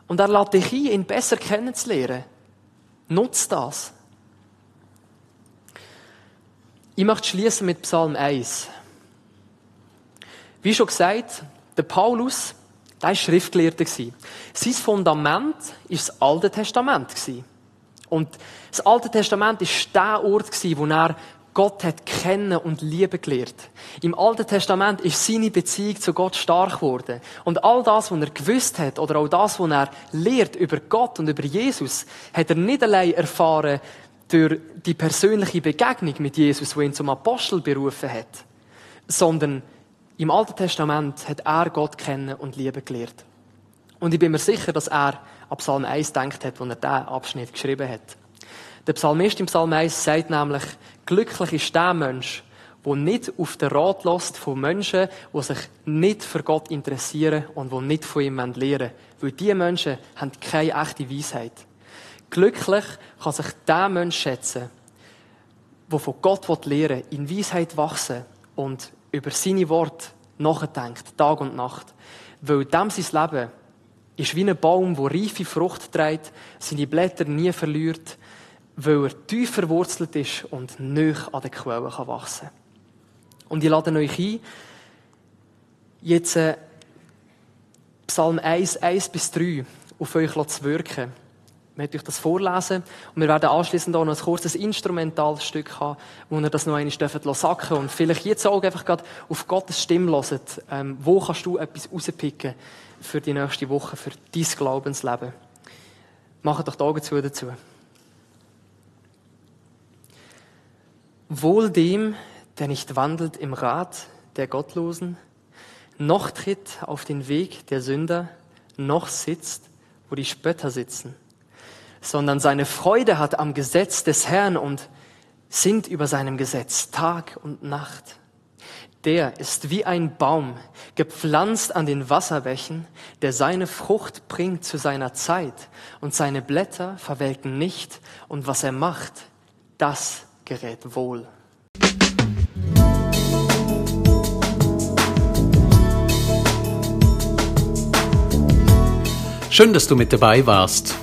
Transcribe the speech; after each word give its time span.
Und 0.07 0.19
er 0.19 0.27
lädt 0.27 0.53
dich 0.53 0.71
ein, 0.71 0.85
ihn 0.85 1.05
besser 1.05 1.37
kennenzulernen. 1.37 2.23
Nutzt 3.07 3.51
das. 3.51 3.93
Ich 6.95 7.05
möchte 7.05 7.29
schließen 7.29 7.65
mit 7.65 7.81
Psalm 7.81 8.15
1. 8.15 8.67
Wie 10.61 10.75
schon 10.75 10.85
gesagt, 10.85 11.43
der 11.75 11.81
Paulus, 11.81 12.53
der 13.01 13.09
war 13.09 13.15
Schriftgelehrter. 13.15 13.85
Sein 13.85 14.73
Fundament 14.73 15.55
war 15.55 15.55
das 15.89 16.21
Alte 16.21 16.51
Testament. 16.51 17.07
Und 18.09 18.29
das 18.69 18.85
Alte 18.85 19.09
Testament 19.09 19.61
war 19.61 19.67
der 20.21 20.23
Ort, 20.23 20.63
wo 20.77 20.85
er 20.85 21.15
Gott 21.55 21.83
hat 21.83 22.05
kennen 22.05 22.57
und 22.57 22.81
lieben 22.81 23.19
gelernt. 23.19 23.55
Im 24.01 24.17
Alten 24.17 24.45
Testament 24.45 25.01
ist 25.01 25.25
seine 25.25 25.49
Beziehung 25.49 25.99
zu 25.99 26.13
Gott 26.13 26.35
stark 26.35 26.75
geworden. 26.75 27.21
Und 27.43 27.63
all 27.63 27.81
das, 27.81 28.11
was 28.11 28.19
er 28.19 28.29
gewusst 28.29 28.77
hat, 28.77 28.99
oder 28.99 29.17
auch 29.17 29.27
das, 29.27 29.59
was 29.59 29.71
er 29.71 29.89
lehrt 30.11 30.55
über 30.55 30.77
Gott 30.77 31.17
und 31.17 31.27
über 31.27 31.43
Jesus, 31.43 32.05
hat 32.33 32.51
er 32.51 32.55
nicht 32.55 32.83
allein 32.83 33.13
erfahren 33.13 33.81
durch 34.27 34.59
die 34.85 34.93
persönliche 34.93 35.61
Begegnung 35.61 36.15
mit 36.19 36.37
Jesus, 36.37 36.75
wo 36.75 36.81
ihn 36.81 36.93
zum 36.93 37.09
Apostel 37.09 37.61
berufen 37.61 38.11
hat, 38.11 38.45
sondern 39.07 39.61
im 40.17 40.31
Alten 40.31 40.55
Testament 40.55 41.27
hat 41.27 41.41
er 41.41 41.69
Gott 41.69 41.97
kennen 41.97 42.35
und 42.35 42.55
lieben 42.55 42.83
gelernt. 42.85 43.25
Und 43.99 44.13
ich 44.13 44.19
bin 44.19 44.31
mir 44.31 44.37
sicher, 44.37 44.73
dass 44.73 44.87
er 44.87 45.21
ab 45.49 45.59
Psalm 45.59 45.85
1 45.85 46.13
denkt 46.13 46.45
hat, 46.45 46.59
als 46.59 46.69
er 46.69 46.75
diesen 46.75 47.07
Abschnitt 47.07 47.53
geschrieben 47.53 47.89
hat. 47.89 48.17
Der 48.85 48.93
Psalmist 48.93 49.39
im 49.39 49.45
Psalm 49.45 49.71
1 49.71 50.03
sagt 50.03 50.29
nämlich, 50.29 50.63
glücklich 51.05 51.53
ist 51.53 51.73
der 51.73 51.93
Mensch, 51.93 52.43
der 52.85 52.95
nicht 52.95 53.31
auf 53.37 53.55
den 53.55 53.69
Rat 53.69 54.03
lässt 54.03 54.37
von 54.37 54.59
Menschen, 54.59 55.07
die 55.33 55.41
sich 55.41 55.57
nicht 55.85 56.21
für 56.23 56.43
Gott 56.43 56.69
interessieren 56.69 57.45
und 57.55 57.71
die 57.71 57.79
nicht 57.79 58.03
von 58.03 58.23
ihm 58.23 58.35
lernen 58.35 58.55
wollen. 58.61 58.91
Weil 59.21 59.31
diese 59.31 59.55
Menschen 59.55 59.97
haben 60.17 60.31
keine 60.41 60.73
echte 60.81 61.09
Weisheit. 61.09 61.53
Glücklich 62.33 62.85
kann 63.21 63.31
sich 63.31 63.45
der 63.67 63.89
Mensch 63.89 64.17
schätzen, 64.17 64.71
der 65.91 65.99
von 65.99 66.15
Gott 66.19 66.65
lernen 66.65 67.03
will, 67.11 67.19
in 67.19 67.29
Weisheit 67.29 67.77
wachsen 67.77 68.25
und 68.55 68.91
über 69.11 69.29
seine 69.29 69.69
Worte 69.69 70.07
nachdenkt, 70.39 71.15
Tag 71.15 71.41
und 71.41 71.55
Nacht. 71.55 71.93
Weil 72.41 72.65
dem 72.65 72.89
sein 72.89 73.29
Leben 73.31 73.51
ist 74.15 74.35
wie 74.35 74.49
ein 74.49 74.57
Baum, 74.57 74.95
der 74.95 75.11
reife 75.11 75.45
Frucht 75.45 75.91
trägt, 75.91 76.33
seine 76.57 76.87
Blätter 76.87 77.25
nie 77.25 77.51
verliert, 77.51 78.17
weil 78.77 79.03
er 79.05 79.27
tief 79.27 79.51
verwurzelt 79.51 80.15
ist 80.15 80.45
und 80.45 80.79
nicht 80.79 81.31
an 81.31 81.41
den 81.43 81.51
Quellen 81.51 81.83
wachsen 81.83 82.47
kann. 82.47 83.49
Und 83.49 83.63
ich 83.63 83.69
lade 83.69 83.91
euch 83.91 84.17
ein, 84.17 84.39
jetzt 86.01 86.35
äh, 86.35 86.57
Psalm 88.07 88.39
1, 88.39 88.77
1 88.77 89.09
bis 89.09 89.29
3 89.29 89.63
auf 89.99 90.15
euch 90.15 90.33
zu 90.47 90.63
wirken. 90.63 91.13
Möchte 91.75 91.97
euch 91.97 92.03
das 92.03 92.19
vorlesen 92.19 92.83
und 93.15 93.21
wir 93.21 93.27
werden 93.27 93.49
anschließend 93.49 93.95
auch 93.95 94.05
noch 94.05 94.15
ein 94.15 94.23
kurzes 94.23 94.53
Instrumentalstück 94.53 95.79
haben, 95.79 95.97
wo 96.29 96.39
ihr 96.39 96.49
das 96.51 96.67
noch 96.67 96.75
einmal 96.75 96.91
sacken 96.91 97.33
sacken 97.33 97.77
und 97.77 97.91
vielleicht 97.91 98.25
jetzt 98.25 98.45
auch 98.45 98.61
einfach 98.61 98.85
gerade 98.85 99.03
auf 99.27 99.47
Gottes 99.47 99.81
Stimme 99.81 100.11
hören. 100.11 100.39
Ähm, 100.69 100.97
wo 101.01 101.19
kannst 101.19 101.47
du 101.47 101.57
etwas 101.57 101.91
rauspicken 101.91 102.53
für 103.01 103.21
die 103.21 103.33
nächste 103.33 103.69
Woche, 103.69 103.95
für 103.95 104.11
dein 104.35 104.43
Glaubensleben? 104.43 105.33
Macht 106.43 106.67
doch 106.67 106.75
die 106.75 106.83
Augen 106.83 107.01
zu 107.01 107.19
dazu. 107.19 107.47
Wohl 111.29 111.71
dem, 111.71 112.13
der 112.59 112.67
nicht 112.67 112.95
wandelt 112.95 113.37
im 113.37 113.53
Rat 113.53 114.05
der 114.35 114.45
Gottlosen, 114.45 115.17
noch 115.97 116.29
tritt 116.29 116.79
auf 116.81 117.05
den 117.05 117.27
Weg 117.27 117.65
der 117.67 117.81
Sünder, 117.81 118.29
noch 118.77 119.07
sitzt, 119.07 119.63
wo 120.09 120.15
die 120.15 120.25
Spötter 120.25 120.69
sitzen, 120.69 121.15
sondern 122.03 122.39
seine 122.39 122.65
Freude 122.65 123.17
hat 123.17 123.39
am 123.39 123.53
Gesetz 123.53 124.03
des 124.03 124.27
Herrn 124.27 124.57
und 124.57 124.89
sinnt 125.49 125.87
über 125.87 126.05
seinem 126.05 126.37
Gesetz 126.37 126.91
Tag 126.91 127.39
und 127.41 127.63
Nacht. 127.63 128.17
Der 129.05 129.39
ist 129.39 129.69
wie 129.69 129.85
ein 129.85 130.15
Baum, 130.17 130.55
gepflanzt 130.95 131.75
an 131.75 131.85
den 131.85 132.09
Wasserbächen, 132.09 132.87
der 133.21 133.33
seine 133.33 133.67
Frucht 133.67 134.27
bringt 134.27 134.63
zu 134.63 134.77
seiner 134.77 135.13
Zeit 135.13 135.69
und 136.01 136.13
seine 136.13 136.41
Blätter 136.41 136.97
verwelken 136.97 137.57
nicht 137.57 137.99
und 138.27 138.47
was 138.47 138.63
er 138.63 138.71
macht, 138.71 139.13
das 139.77 140.25
gerät 140.45 140.95
wohl. 140.95 141.27
Schön, 149.49 149.71
dass 149.73 149.87
du 149.87 149.95
mit 149.95 150.11
dabei 150.11 150.45
warst. 150.45 151.02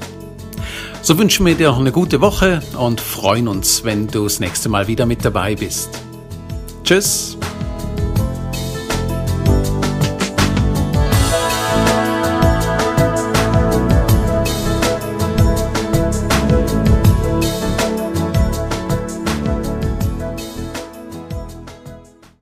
So 1.03 1.17
wünschen 1.17 1.47
wir 1.47 1.55
dir 1.55 1.73
eine 1.73 1.91
gute 1.91 2.21
Woche 2.21 2.61
und 2.77 3.01
freuen 3.01 3.47
uns, 3.47 3.83
wenn 3.83 4.07
du 4.07 4.23
das 4.23 4.39
nächste 4.39 4.69
Mal 4.69 4.87
wieder 4.87 5.07
mit 5.07 5.25
dabei 5.25 5.55
bist. 5.55 5.89
Tschüss! 6.83 7.37